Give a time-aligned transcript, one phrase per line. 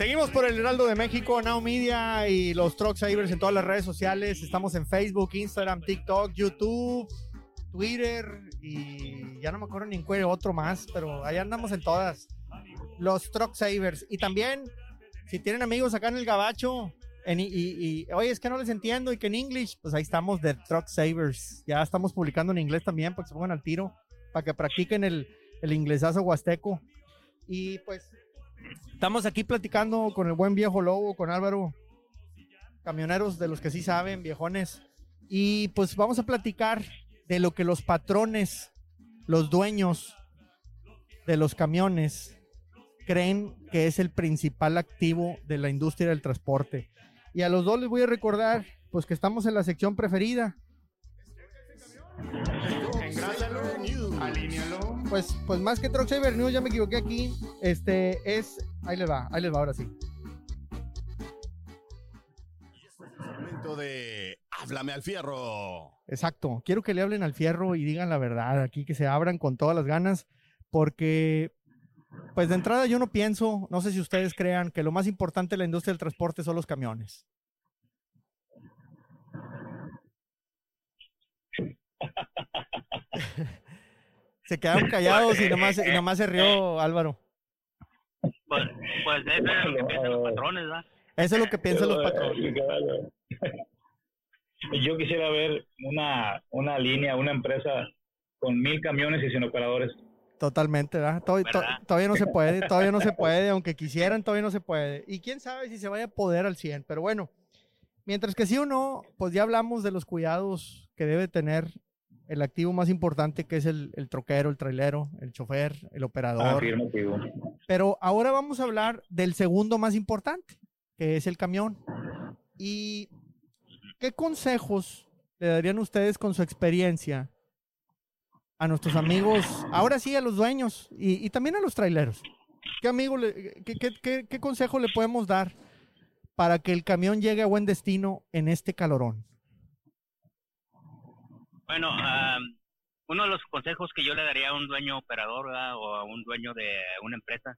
[0.00, 3.66] Seguimos por el Heraldo de México, Now Media y los Truck Savers en todas las
[3.66, 4.42] redes sociales.
[4.42, 7.06] Estamos en Facebook, Instagram, TikTok, YouTube,
[7.70, 11.82] Twitter y ya no me acuerdo ni en cuál otro más, pero ahí andamos en
[11.82, 12.28] todas.
[12.98, 14.06] Los Truck Savers.
[14.08, 14.64] Y también,
[15.26, 16.94] si tienen amigos acá en el Gabacho,
[17.26, 20.00] en, y, y, oye, es que no les entiendo y que en English, pues ahí
[20.00, 21.62] estamos de Truck Savers.
[21.66, 23.94] Ya estamos publicando en inglés también para que se pongan al tiro,
[24.32, 25.28] para que practiquen el,
[25.60, 26.80] el inglesazo huasteco.
[27.46, 28.10] Y pues
[28.92, 31.72] estamos aquí platicando con el buen viejo Lobo, con Álvaro,
[32.82, 34.82] camioneros de los que sí saben, viejones.
[35.28, 36.82] Y pues vamos a platicar
[37.28, 38.72] de lo que los patrones,
[39.26, 40.16] los dueños
[41.26, 42.36] de los camiones,
[43.06, 46.90] creen que es el principal activo de la industria del transporte.
[47.32, 50.56] Y a los dos les voy a recordar, pues que estamos en la sección preferida.
[55.08, 57.32] Pues, pues más que Truck Saver News, ya me equivoqué aquí.
[57.62, 58.58] Este es.
[58.84, 59.88] Ahí les va, ahí les va ahora sí.
[63.18, 66.02] momento de Háblame al fierro.
[66.06, 66.62] Exacto.
[66.64, 69.56] Quiero que le hablen al fierro y digan la verdad aquí, que se abran con
[69.56, 70.26] todas las ganas,
[70.70, 71.52] porque,
[72.34, 75.54] pues de entrada yo no pienso, no sé si ustedes crean, que lo más importante
[75.54, 77.26] de la industria del transporte son los camiones.
[84.50, 87.16] se quedaron callados y nomás, y nomás se rió Álvaro.
[88.20, 88.64] Pues,
[89.04, 90.84] pues eso es lo que piensan los patrones, ¿verdad?
[91.16, 92.54] Eso es lo que piensan los patrones.
[94.82, 97.70] Yo quisiera ver una, una línea, una empresa
[98.40, 99.92] con mil camiones y sin operadores.
[100.40, 101.22] Totalmente, ¿verdad?
[101.22, 101.78] Tod- to- ¿Verdad?
[101.86, 105.04] todavía no se puede, todavía no se puede, aunque quisieran, todavía no se puede.
[105.06, 107.30] Y quién sabe si se vaya a poder al 100, pero bueno,
[108.04, 111.68] mientras que sí o no, pues ya hablamos de los cuidados que debe tener
[112.30, 116.46] el activo más importante, que es el, el troquero, el trailero, el chofer, el operador.
[116.58, 117.18] Afirmativo.
[117.66, 120.54] Pero ahora vamos a hablar del segundo más importante,
[120.96, 121.76] que es el camión.
[122.56, 123.08] ¿Y
[123.98, 125.08] qué consejos
[125.40, 127.28] le darían ustedes con su experiencia
[128.58, 132.22] a nuestros amigos, ahora sí a los dueños y, y también a los traileros?
[132.80, 135.56] ¿Qué, amigo le- qué, qué- qué- qué consejo le podemos dar
[136.36, 139.24] para que el camión llegue a buen destino en este calorón?
[141.70, 141.88] Bueno,
[143.06, 146.24] uno de los consejos que yo le daría a un dueño operador o a un
[146.24, 146.68] dueño de
[147.02, 147.54] una empresa,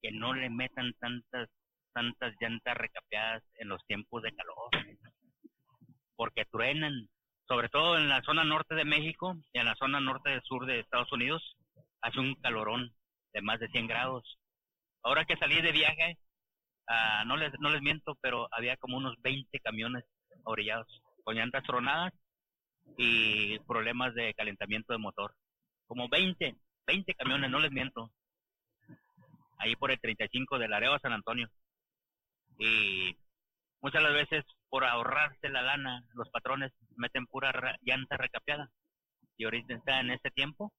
[0.00, 1.50] que no le metan tantas
[1.92, 4.70] tantas llantas recapeadas en los tiempos de calor,
[6.14, 7.08] porque truenan,
[7.48, 10.64] sobre todo en la zona norte de México y en la zona norte del sur
[10.64, 11.42] de Estados Unidos,
[12.00, 12.94] hace un calorón
[13.32, 14.38] de más de 100 grados.
[15.02, 16.16] Ahora que salí de viaje,
[16.86, 20.04] ah, no les no les miento, pero había como unos 20 camiones
[20.44, 20.86] orillados
[21.24, 22.12] con llantas tronadas
[22.96, 25.34] y problemas de calentamiento de motor.
[25.86, 26.56] Como 20,
[26.86, 28.10] 20 camiones, no les miento.
[29.58, 31.48] Ahí por el 35 de Laredo a San Antonio.
[32.58, 33.16] Y
[33.80, 38.70] muchas de las veces, por ahorrarse la lana, los patrones meten pura ra- llanta recapeada.
[39.36, 40.72] Y ahorita está en este tiempo,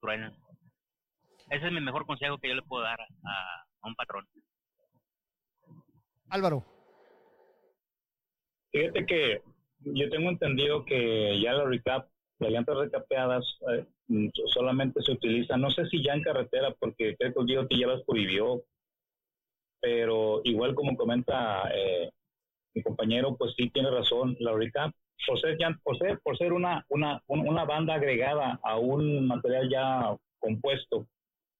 [0.00, 0.34] truenan.
[1.50, 3.06] Ese es mi mejor consejo que yo le puedo dar a,
[3.82, 4.26] a un patrón.
[6.28, 6.64] Álvaro.
[8.72, 9.42] Fíjate que
[9.80, 12.08] yo tengo entendido que ya la recap,
[12.38, 13.86] las llantas recapeadas eh,
[14.52, 17.86] solamente se utilizan, no sé si ya en carretera, porque creo que el DOT ya
[17.86, 18.62] las prohibió,
[19.80, 22.10] pero igual como comenta eh,
[22.74, 24.92] mi compañero, pues sí tiene razón, la recap,
[25.26, 29.68] por ser, por ser, por ser una, una, un- una banda agregada a un material
[29.70, 31.06] ya compuesto,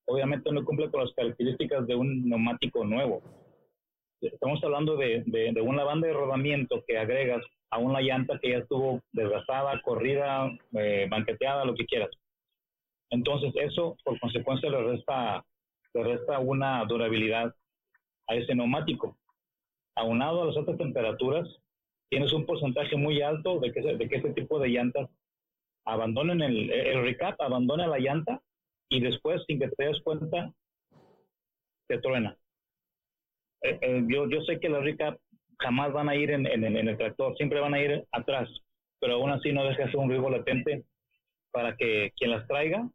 [0.07, 3.23] obviamente no cumple con las características de un neumático nuevo.
[4.21, 8.51] Estamos hablando de, de, de una banda de rodamiento que agregas a una llanta que
[8.51, 12.11] ya estuvo desgastada, corrida, eh, banqueteada, lo que quieras.
[13.11, 15.45] Entonces eso, por consecuencia, le resta,
[15.95, 17.55] le resta una durabilidad
[18.29, 19.17] a ese neumático.
[19.97, 21.49] Aunado a las altas temperaturas,
[22.11, 25.09] tienes un porcentaje muy alto de que, de que este tipo de llantas
[25.87, 28.43] abandonen el, el recap, abandona la llanta
[28.89, 30.53] y después, sin que te des cuenta,
[31.89, 32.37] te truena.
[33.63, 35.19] Eh, eh, yo, yo sé que las recap
[35.59, 38.49] jamás van a ir en, en- en el tractor, siempre van a ir atrás,
[39.01, 40.85] pero aún así no deja de ser un riesgo latente
[41.53, 42.89] para que quien las traiga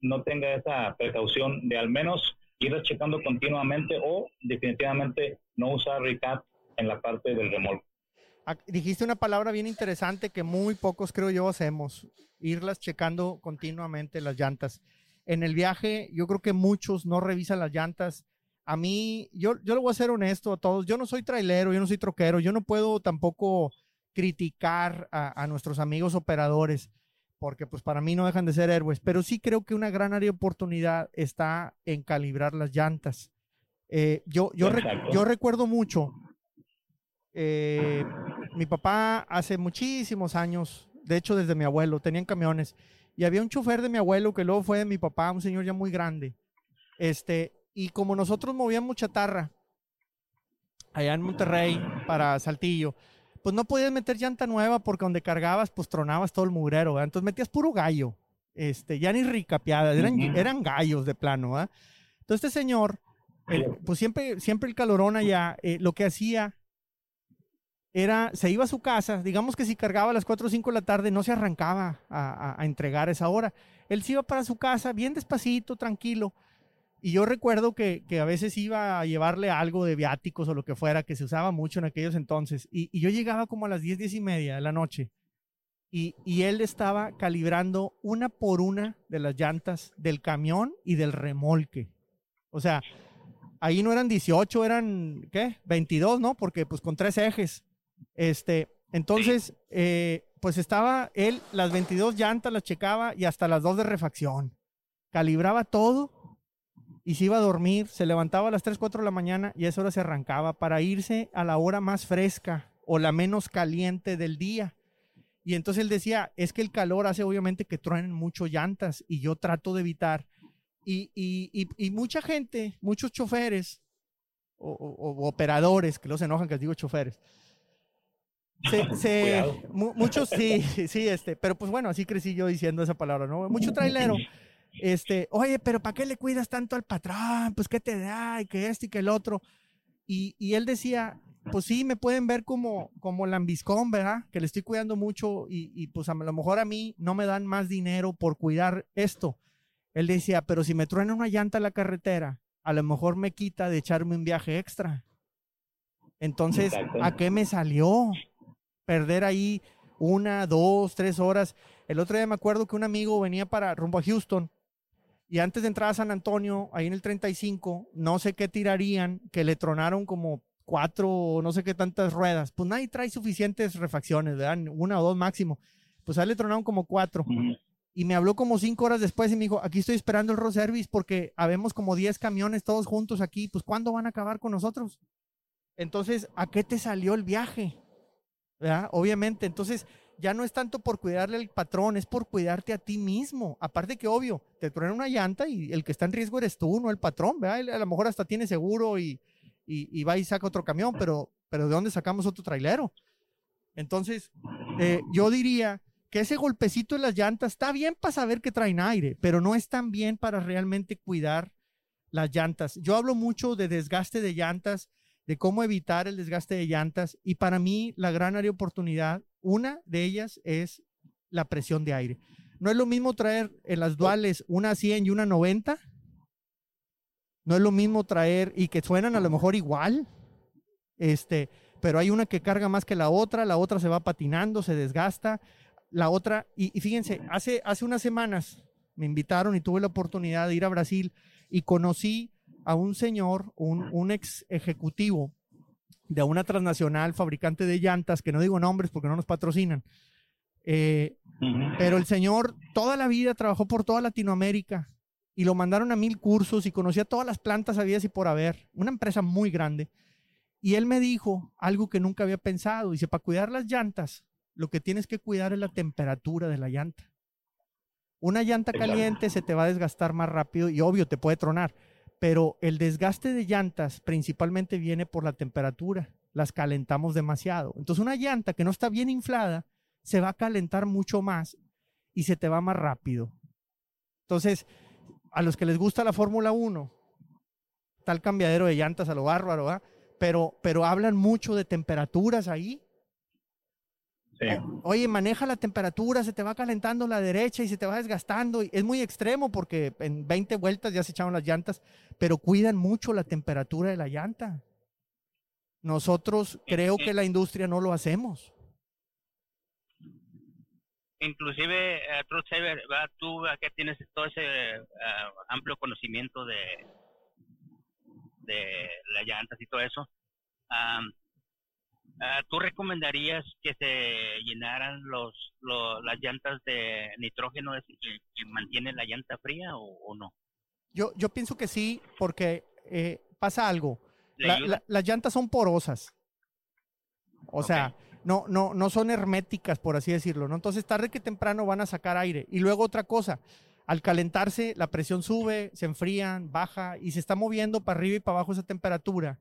[0.00, 6.44] no tenga esa precaución de al menos irlas checando continuamente o definitivamente no usar recap
[6.76, 7.84] en la parte del remolque.
[8.46, 12.06] Ac- Dijiste una palabra bien interesante que muy pocos creo yo hacemos,
[12.40, 14.80] irlas checando continuamente las llantas.
[15.26, 18.24] En el viaje yo creo que muchos no revisan las llantas.
[18.70, 21.72] A mí, yo, yo le voy a ser honesto a todos, yo no soy trailero,
[21.72, 23.72] yo no soy troquero, yo no puedo tampoco
[24.12, 26.90] criticar a, a nuestros amigos operadores,
[27.38, 30.12] porque pues para mí no dejan de ser héroes, pero sí creo que una gran
[30.12, 33.32] área de oportunidad está en calibrar las llantas.
[33.88, 34.70] Eh, yo, yo,
[35.14, 36.12] yo recuerdo mucho,
[37.32, 38.04] eh,
[38.54, 42.76] mi papá hace muchísimos años, de hecho desde mi abuelo, tenían camiones,
[43.16, 45.64] y había un chofer de mi abuelo que luego fue de mi papá, un señor
[45.64, 46.34] ya muy grande.
[46.98, 49.50] Este, y como nosotros movíamos chatarra
[50.92, 52.94] allá en Monterrey para Saltillo,
[53.42, 57.24] pues no podías meter llanta nueva porque donde cargabas, pues tronabas todo el mugrero, Entonces
[57.24, 58.16] metías puro gallo,
[58.54, 61.70] este, ya ni ricapiadas, eran, eran gallos de plano, ¿verdad?
[62.20, 63.00] Entonces este señor,
[63.84, 66.56] pues siempre, siempre el calorón allá, eh, lo que hacía
[67.92, 70.70] era, se iba a su casa, digamos que si cargaba a las 4 o 5
[70.70, 73.54] de la tarde, no se arrancaba a, a, entregar esa hora.
[73.88, 76.34] Él se iba para su casa bien despacito, tranquilo.
[77.00, 80.64] Y yo recuerdo que, que, a veces iba a llevarle algo de viáticos o lo
[80.64, 82.68] que fuera, que se usaba mucho en aquellos entonces.
[82.72, 85.10] Y, y yo llegaba como a las 10, 10 y media de la noche.
[85.90, 91.12] Y, y, él estaba calibrando una por una de las llantas del camión y del
[91.12, 91.88] remolque.
[92.50, 92.82] O sea,
[93.60, 95.58] ahí no eran 18, eran, ¿qué?
[95.64, 96.34] 22, ¿no?
[96.34, 97.64] Porque pues con tres ejes.
[98.14, 103.76] Este, entonces, eh, pues estaba él, las 22 llantas las checaba y hasta las dos
[103.76, 104.56] de refacción.
[105.10, 106.12] Calibraba todo
[107.08, 109.64] y se iba a dormir, se levantaba a las 3, 4 de la mañana y
[109.64, 113.48] a esa hora se arrancaba para irse a la hora más fresca o la menos
[113.48, 114.74] caliente del día.
[115.42, 119.20] Y entonces él decía, es que el calor hace obviamente que truenen mucho llantas y
[119.20, 120.26] yo trato de evitar.
[120.84, 123.80] Y, y, y, mucha gente, muchos choferes
[124.58, 127.18] o, operadores, que los enojan que les digo choferes,
[128.94, 133.48] se, muchos sí, sí, este, pero pues bueno, así crecí yo diciendo esa palabra, ¿no?
[133.48, 134.14] Mucho trailero
[134.80, 137.54] este, oye, pero ¿para qué le cuidas tanto al patrón?
[137.54, 139.40] Pues qué te da y que este y que el otro.
[140.06, 141.20] Y, y él decía,
[141.50, 144.24] pues sí, me pueden ver como, como lambiscón, ¿verdad?
[144.32, 147.26] Que le estoy cuidando mucho y, y, pues a lo mejor a mí no me
[147.26, 149.38] dan más dinero por cuidar esto.
[149.94, 153.32] Él decía, pero si me truena una llanta a la carretera, a lo mejor me
[153.32, 155.04] quita de echarme un viaje extra.
[156.20, 158.10] Entonces, ¿a qué me salió?
[158.84, 159.62] Perder ahí
[159.98, 161.54] una, dos, tres horas.
[161.86, 164.50] El otro día me acuerdo que un amigo venía para rumbo a Houston
[165.28, 169.20] y antes de entrar a San Antonio, ahí en el 35, no sé qué tirarían,
[169.30, 172.52] que le tronaron como cuatro o no sé qué tantas ruedas.
[172.52, 174.58] Pues nadie trae suficientes refacciones, ¿verdad?
[174.70, 175.58] Una o dos máximo.
[176.04, 177.26] Pues a él le tronaron como cuatro.
[177.94, 180.52] Y me habló como cinco horas después y me dijo, aquí estoy esperando el road
[180.52, 183.48] service porque habemos como 10 camiones todos juntos aquí.
[183.48, 184.98] Pues ¿cuándo van a acabar con nosotros?
[185.76, 187.76] Entonces, ¿a qué te salió el viaje?
[188.60, 188.88] ¿Verdad?
[188.92, 189.46] Obviamente.
[189.46, 189.86] Entonces,
[190.18, 193.56] ya no es tanto por cuidarle al patrón, es por cuidarte a ti mismo.
[193.60, 196.80] Aparte que obvio, te truena una llanta y el que está en riesgo eres tú,
[196.80, 197.74] no el patrón, ¿verdad?
[197.74, 199.20] A lo mejor hasta tiene seguro y,
[199.64, 202.92] y, va y saca otro camión, pero, pero ¿de dónde sacamos otro trailero?
[203.74, 204.30] Entonces,
[204.80, 205.80] eh, yo diría
[206.10, 209.54] que ese golpecito en las llantas está bien para saber que traen aire, pero no
[209.54, 211.52] es tan bien para realmente cuidar
[212.10, 212.78] las llantas.
[212.82, 214.88] Yo hablo mucho de desgaste de llantas,
[215.28, 219.22] de cómo evitar el desgaste de llantas y para mí la gran área de oportunidad
[219.42, 220.82] una de ellas es
[221.28, 222.18] la presión de aire.
[222.60, 225.78] No es lo mismo traer en las duales una 100 y una 90.
[227.44, 230.08] No es lo mismo traer y que suenan a lo mejor igual.
[230.96, 231.50] Este,
[231.82, 234.74] pero hay una que carga más que la otra, la otra se va patinando, se
[234.74, 235.42] desgasta.
[235.90, 238.64] La otra, y, fíjense, hace, hace unas semanas
[238.96, 241.12] me invitaron y tuve la oportunidad de ir a Brasil
[241.50, 242.32] y conocí
[242.68, 245.32] a un señor, un, un ex ejecutivo
[246.06, 249.84] de una transnacional fabricante de llantas, que no digo nombres porque no nos patrocinan.
[250.64, 251.16] Eh,
[251.78, 254.90] pero el señor toda la vida trabajó por toda Latinoamérica
[255.34, 258.68] y lo mandaron a mil cursos y conocía todas las plantas había y por haber.
[258.74, 259.88] Una empresa muy grande.
[260.60, 262.90] Y él me dijo algo que nunca había pensado.
[262.90, 266.68] Dice, para cuidar las llantas, lo que tienes que cuidar es la temperatura de la
[266.68, 267.10] llanta.
[268.20, 271.72] Una llanta caliente se te va a desgastar más rápido y obvio te puede tronar
[272.18, 276.10] pero el desgaste de llantas principalmente viene por la temperatura.
[276.32, 277.74] Las calentamos demasiado.
[277.76, 279.66] Entonces una llanta que no está bien inflada
[280.02, 281.56] se va a calentar mucho más
[282.14, 283.32] y se te va más rápido.
[284.22, 284.66] Entonces,
[285.30, 286.92] a los que les gusta la Fórmula 1,
[288.04, 289.80] tal cambiadero de llantas a lo bárbaro,
[290.18, 292.82] pero, pero hablan mucho de temperaturas ahí
[294.82, 298.62] Oye, maneja la temperatura, se te va calentando la derecha y se te va desgastando.
[298.62, 301.82] Es muy extremo porque en 20 vueltas ya se echaron las llantas,
[302.18, 304.62] pero cuidan mucho la temperatura de la llanta.
[305.82, 308.52] Nosotros creo que la industria no lo hacemos.
[311.20, 314.84] Inclusive, uh, tú que tienes todo ese eh,
[315.48, 316.86] amplio conocimiento de,
[318.38, 320.08] de las llantas y todo eso.
[320.70, 321.00] Ah,
[322.48, 329.76] ¿Tú recomendarías que se llenaran los, las llantas de nitrógeno que, mantiene la llanta fría
[329.76, 330.32] o, no?
[330.92, 334.00] Yo, yo pienso que sí, porque eh, pasa algo.
[334.36, 336.14] las llantas son porosas.
[337.46, 337.94] O sea,
[338.24, 340.54] no, no, no son herméticas, por así decirlo, ¿no?
[340.54, 342.46] Entonces, tarde que temprano van a sacar aire.
[342.50, 343.40] Y luego otra cosa,
[343.86, 348.20] al calentarse, la presión sube, se enfrían, baja y se está moviendo para arriba y
[348.20, 349.38] para abajo esa temperatura.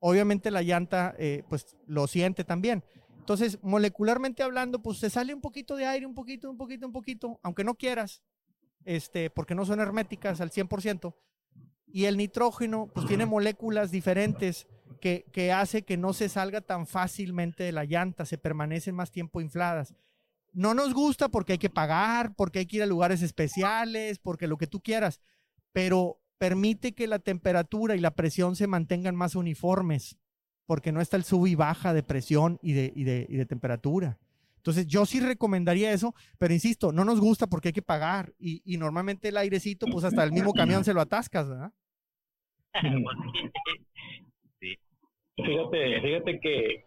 [0.00, 2.84] Obviamente la llanta, eh, pues, lo siente también.
[3.28, 6.92] Entonces, molecularmente hablando, pues se sale un poquito de aire, un poquito, un poquito, un
[6.92, 8.22] poquito, aunque no quieras,
[8.86, 11.14] este, porque no son herméticas al 100%.
[11.86, 14.66] Y el nitrógeno, pues tiene moléculas diferentes
[15.00, 19.10] que, que hace que no se salga tan fácilmente de la llanta, se permanecen más
[19.10, 19.94] tiempo infladas.
[20.52, 24.46] No nos gusta porque hay que pagar, porque hay que ir a lugares especiales, porque
[24.46, 25.20] lo que tú quieras,
[25.72, 30.18] pero permite que la temperatura y la presión se mantengan más uniformes,
[30.66, 33.46] porque no está el sub y baja de presión y de, y de, y de
[33.46, 34.18] temperatura.
[34.56, 38.62] Entonces, yo sí recomendaría eso, pero insisto, no nos gusta porque hay que pagar y,
[38.64, 41.72] y normalmente el airecito, pues hasta el mismo camión se lo atascas, ¿verdad?
[45.36, 46.84] Fíjate, fíjate que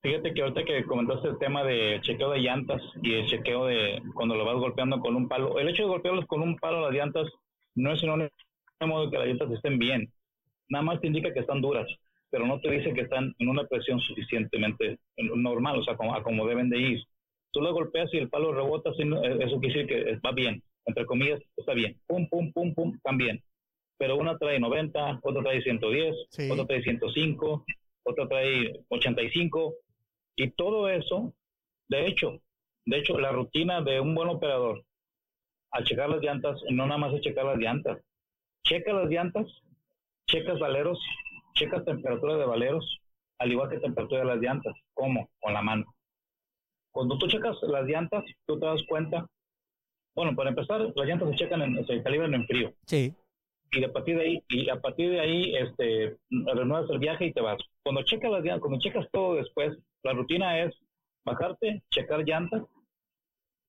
[0.00, 4.02] fíjate que ahorita que comentaste el tema de chequeo de llantas y el chequeo de
[4.14, 6.92] cuando lo vas golpeando con un palo, el hecho de golpearlos con un palo las
[6.92, 7.26] llantas
[7.74, 8.30] no es sinónimo
[8.80, 10.12] de que las llantas estén bien,
[10.68, 11.86] nada más te indica que están duras,
[12.30, 16.46] pero no te dice que están en una presión suficientemente normal, o sea, como, como
[16.46, 17.02] deben de ir.
[17.52, 21.06] Tú lo golpeas y el palo rebota, eh, eso quiere decir que va bien, entre
[21.06, 23.42] comillas, está bien, pum, pum, pum, pum, también
[23.96, 26.14] pero una trae 90, otra trae 110,
[26.50, 27.64] otra trae 105,
[28.04, 29.74] otra trae 85
[30.36, 31.32] y todo eso,
[31.88, 32.40] de hecho,
[32.84, 34.84] de hecho la rutina de un buen operador
[35.70, 37.98] al checar las llantas no nada más es checar las llantas,
[38.64, 39.46] checa las llantas,
[40.26, 40.98] checas valeros,
[41.54, 43.00] checas temperatura de valeros,
[43.38, 45.28] al igual que temperatura de las llantas, ¿cómo?
[45.40, 45.84] Con la mano.
[46.92, 49.26] Cuando tú checas las llantas, tú te das cuenta,
[50.14, 52.74] bueno, para empezar, las llantas se checan, en, se calibran en frío.
[52.86, 53.14] Sí
[53.76, 57.32] y a partir de ahí y a partir de ahí este renuevas el viaje y
[57.32, 60.74] te vas cuando checas las cuando checas todo después la rutina es
[61.24, 62.62] bajarte checar llantas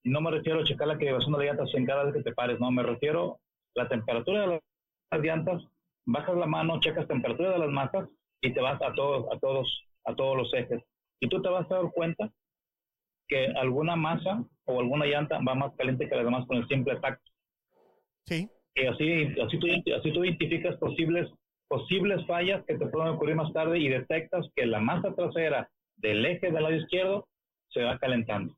[0.04, 2.34] y no me refiero a checar la calibración de llantas en cada vez que te
[2.34, 3.40] pares no me refiero
[3.75, 4.62] a la temperatura de
[5.12, 5.64] las llantas
[6.06, 8.08] bajas la mano checas temperatura de las masas
[8.42, 10.84] y te vas a todos a todos a todos los ejes.
[11.20, 12.32] Y tú te vas a dar cuenta
[13.28, 16.96] que alguna masa o alguna llanta va más caliente que las demás con el simple
[16.98, 17.32] tacto.
[18.26, 18.50] Sí.
[18.76, 21.32] Y así, así, tú, así tú identificas posibles,
[21.68, 26.26] posibles fallas que te pueden ocurrir más tarde y detectas que la masa trasera del
[26.26, 27.28] eje del lado izquierdo
[27.70, 28.56] se va calentando.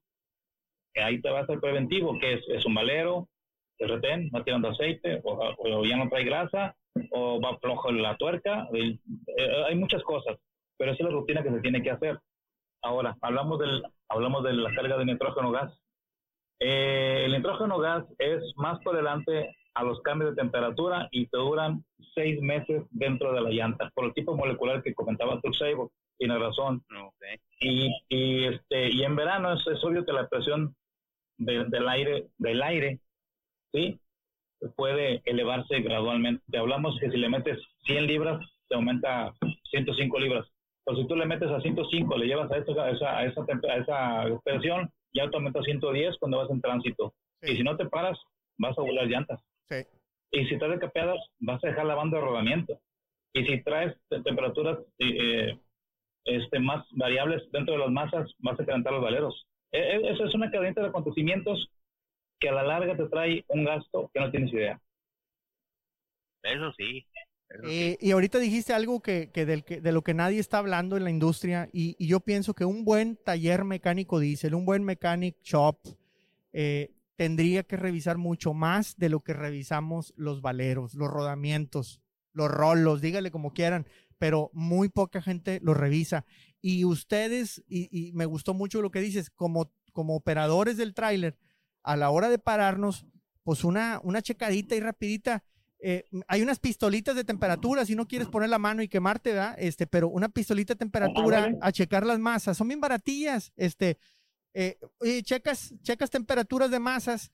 [0.96, 3.30] Ahí te va a ser preventivo, que es, es un valero,
[3.80, 6.76] el retén, va tirando aceite, o, ya no trae grasa,
[7.12, 8.68] o va flojo la tuerca.
[8.74, 8.98] Eh,
[9.68, 10.38] hay muchas cosas,
[10.78, 12.20] pero esa es la rutina que se tiene que hacer.
[12.82, 15.74] Ahora, hablamos, del, hablamos de la carga de nitrógeno gas.
[16.60, 21.84] Eh, el nitrógeno gas es más tolerante a los cambios de temperatura y te duran
[22.16, 26.84] seis meses dentro de la llanta, por el tipo molecular que comentaba Tuxedo, tiene razón.
[27.60, 30.76] Y, y, este, y en verano es, obvio que la presión
[31.38, 33.00] del aire, del aire,
[33.78, 34.00] ¿sí?
[34.76, 36.58] Puede elevarse gradualmente.
[36.58, 39.34] Hablamos que si le metes 100 libras, te aumenta
[39.72, 40.48] 105 libras.
[40.84, 44.40] Pero si tú le metes a 105, le llevas a, esa, a, esa, a esa
[44.44, 47.14] presión, ya te aumenta a 110 cuando vas en tránsito.
[47.42, 48.18] Y si no te paras,
[48.58, 49.40] vas a volar llantas.
[50.32, 52.80] Y si traes capeadas, vas a dejar la banda de rodamiento.
[53.34, 55.58] Y si traes temperaturas eh,
[56.26, 59.48] este, más variables dentro de las masas, vas a calentar los valeros.
[59.72, 61.70] E, e, eso es una cadena de acontecimientos
[62.40, 64.80] que a la larga te trae un gasto que no tienes idea.
[66.44, 67.06] Eso sí.
[67.64, 70.98] Eh, y ahorita dijiste algo que, que, del, que, de lo que nadie está hablando
[70.98, 74.84] en la industria y, y, yo pienso que un buen taller mecánico diésel, un buen
[74.84, 75.80] mechanic shop,
[76.52, 82.02] eh, tendría que revisar mucho más de lo que revisamos los valeros, los rodamientos,
[82.32, 86.26] los rolos, dígale como quieran, pero muy poca gente lo revisa.
[86.62, 91.38] Y ustedes, y, me gustó mucho lo que dices, como, como operadores del tráiler,
[91.88, 93.06] a la hora de pararnos,
[93.44, 95.44] pues una, una checadita y rapidita.
[95.80, 99.56] Eh, hay unas pistolitas de temperatura, si no quieres poner la mano y quemarte, ¿verdad?
[99.58, 103.98] Este, pero una pistolita de temperatura a checar las masas, son bien baratillas, este,
[104.54, 107.32] eh, oye, checas, checas temperaturas de masas,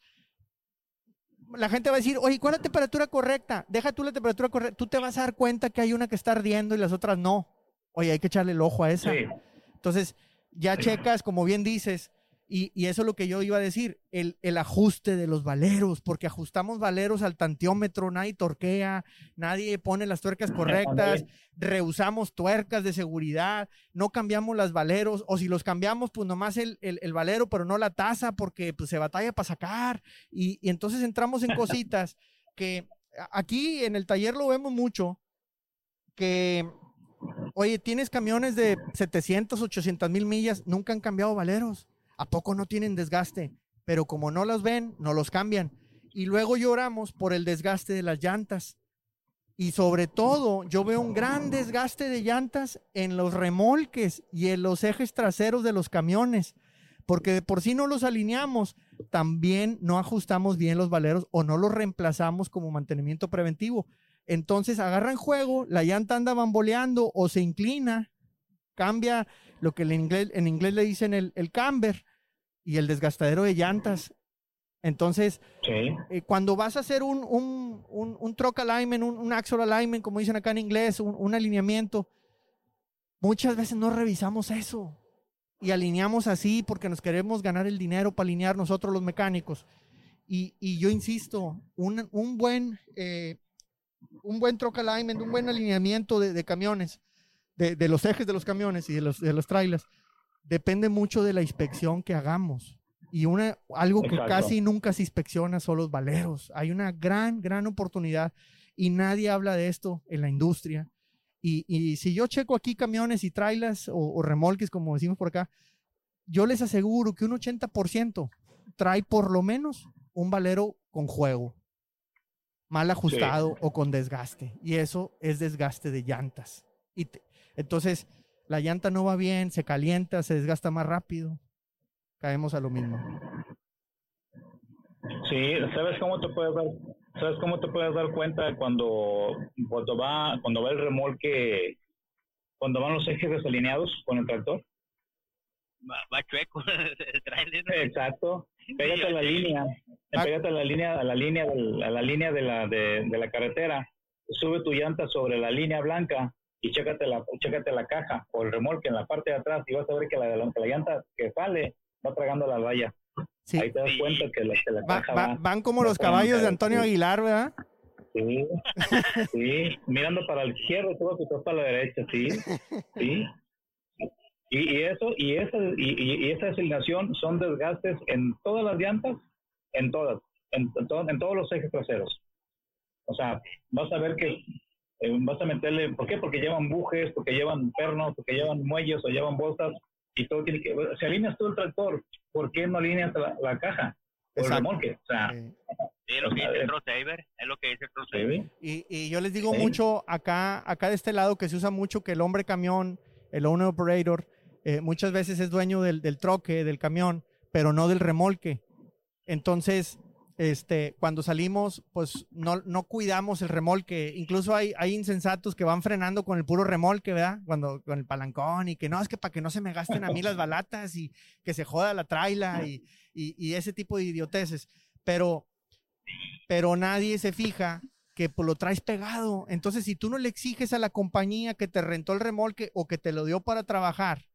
[1.55, 3.65] la gente va a decir, oye, ¿cuál es la temperatura correcta?
[3.69, 4.75] Deja tú la temperatura correcta.
[4.75, 7.17] Tú te vas a dar cuenta que hay una que está ardiendo y las otras
[7.17, 7.47] no.
[7.91, 9.11] Oye, hay que echarle el ojo a esa.
[9.13, 10.15] Entonces,
[10.51, 12.11] ya checas, como bien dices,
[12.55, 16.01] y, eso es lo que yo iba a decir, el, el, ajuste de los valeros,
[16.01, 19.05] porque ajustamos valeros al tantiómetro, nadie torquea,
[19.35, 21.25] nadie pone las tuercas correctas,
[21.57, 26.77] rehusamos tuercas de seguridad, no cambiamos las valeros, o si los cambiamos, pues nomás el,
[26.81, 31.01] el, valero, pero no la tasa, porque pues, se batalla para sacar, y, y entonces
[31.01, 32.17] entramos en cositas
[32.55, 32.87] que
[33.31, 35.19] aquí en el taller lo vemos mucho,
[36.13, 36.69] que,
[37.55, 41.87] oye, tienes camiones de 700, 800 mil millas, nunca han cambiado valeros.
[42.17, 43.53] ¿A poco no tienen desgaste?
[43.85, 45.71] Pero como no los ven, no los cambian.
[46.11, 48.77] Y luego lloramos por el desgaste de las llantas.
[49.55, 54.63] Y sobre todo, yo veo un gran desgaste de llantas en los remolques y en
[54.63, 56.55] los ejes traseros de los camiones,
[57.05, 58.75] porque de por sí no los alineamos,
[59.11, 63.85] también no ajustamos bien los valeros o no los reemplazamos como mantenimiento preventivo.
[64.25, 68.11] Entonces agarran juego, la llanta anda bamboleando o se inclina,
[68.75, 69.27] cambia
[69.59, 72.05] lo que en inglés, en inglés le dicen el, el camber
[72.63, 74.13] y el desgastadero de llantas.
[74.81, 79.63] Entonces, eh, cuando vas a hacer un, un, un, un truck alignment, un, un, axle
[79.63, 82.09] alignment, como dicen acá en inglés, un, alineamiento,
[83.21, 84.97] muchas veces no revisamos eso
[85.61, 89.65] y alineamos así porque nos queremos ganar el dinero para alinear nosotros los mecánicos.
[90.27, 93.37] Y, y yo insisto, un, un buen, eh,
[94.21, 96.99] un buen truck alignment, un buen alineamiento de, de camiones,
[97.55, 99.85] de, de, los ejes de los camiones y de los, de los trailers,
[100.43, 102.79] depende mucho de la inspección que hagamos.
[103.11, 106.51] Y una, algo que casi nunca se inspecciona son los valeros.
[106.55, 108.33] Hay una gran, gran oportunidad
[108.75, 110.89] y nadie habla de esto en la industria.
[111.39, 115.27] Y, y si yo checo aquí camiones y trailers o, o, remolques, como decimos por
[115.27, 115.49] acá,
[116.25, 118.29] yo les aseguro que un 80%
[118.75, 121.55] trae por lo menos un valero con juego,
[122.69, 123.59] mal ajustado sí.
[123.61, 124.57] o con desgaste.
[124.63, 126.65] Y eso es desgaste de llantas.
[126.95, 127.21] Y te,
[127.55, 128.07] entonces,
[128.47, 131.39] la llanta no va bien, se calienta, se desgasta más rápido
[132.23, 132.97] caemos a lo mismo.
[135.29, 136.65] Sí, ¿sabes cómo te puedes dar,
[137.19, 139.35] sabes cómo te puedes dar cuenta cuando,
[139.67, 141.79] cuando va, cuando va el remolque,
[142.57, 144.63] cuando van los ejes desalineados con el tractor?
[145.81, 146.63] Va, va chueco
[147.13, 147.65] el trailer.
[147.87, 148.47] Exacto.
[148.77, 149.65] Pégate a la línea,
[150.09, 153.17] pégate a la línea, a la línea, de, a la línea de la de, de
[153.17, 153.85] la carretera,
[154.39, 156.33] sube tu llanta sobre la línea blanca
[156.63, 159.75] y chécate la, chécate la caja o el remolque en la parte de atrás y
[159.75, 162.93] vas a ver que la, la llanta que sale va tragando la valla.
[163.43, 163.59] Sí.
[163.59, 166.41] Ahí te das cuenta que la, que la va, va, va, van como los caballos
[166.41, 167.53] de Antonio Aguilar, ¿verdad?
[168.13, 168.47] Sí,
[169.31, 172.29] sí, mirando para la izquierda, todo que para la derecha, sí,
[172.95, 173.25] sí.
[174.49, 179.17] Y, y eso, y esa, y, y, esa designación son desgastes en todas las llantas,
[179.73, 180.19] en todas,
[180.51, 182.21] en, en, to, en todos los ejes traseros.
[183.05, 184.43] O sea, vas a ver que
[184.99, 186.17] eh, vas a meterle, ¿por qué?
[186.17, 189.73] Porque llevan bujes, porque llevan pernos, porque llevan muelles o llevan bolsas,
[190.15, 193.59] y todo tiene que, si alineas tú el tractor, ¿por qué no alineas la, la
[193.59, 193.95] caja?
[194.35, 195.31] O el remolque, o sea.
[195.31, 195.53] Sí.
[196.05, 198.51] Sí, lo que dice el Saver, es lo que dice el Saver.
[198.59, 199.59] Y, y yo les digo sí.
[199.59, 202.99] mucho acá, acá de este lado que se usa mucho que el hombre camión,
[203.31, 204.27] el owner operator,
[204.65, 208.61] eh, muchas veces es dueño del, del troque, del camión, pero no del remolque.
[209.25, 209.97] Entonces,
[210.37, 214.13] este, cuando salimos, pues no, no cuidamos el remolque.
[214.15, 217.39] Incluso hay, hay insensatos que van frenando con el puro remolque, ¿verdad?
[217.45, 220.03] Cuando con el palancón y que no, es que para que no se me gasten
[220.03, 221.11] a mí las balatas y
[221.43, 224.69] que se joda la traila y, y, ese tipo de idioteces.
[225.03, 225.47] Pero,
[226.47, 227.81] pero nadie se fija
[228.15, 229.45] que pues, lo traes pegado.
[229.49, 232.87] Entonces, si tú no le exiges a la compañía que te rentó el remolque o
[232.87, 234.25] que te lo dio para trabajar,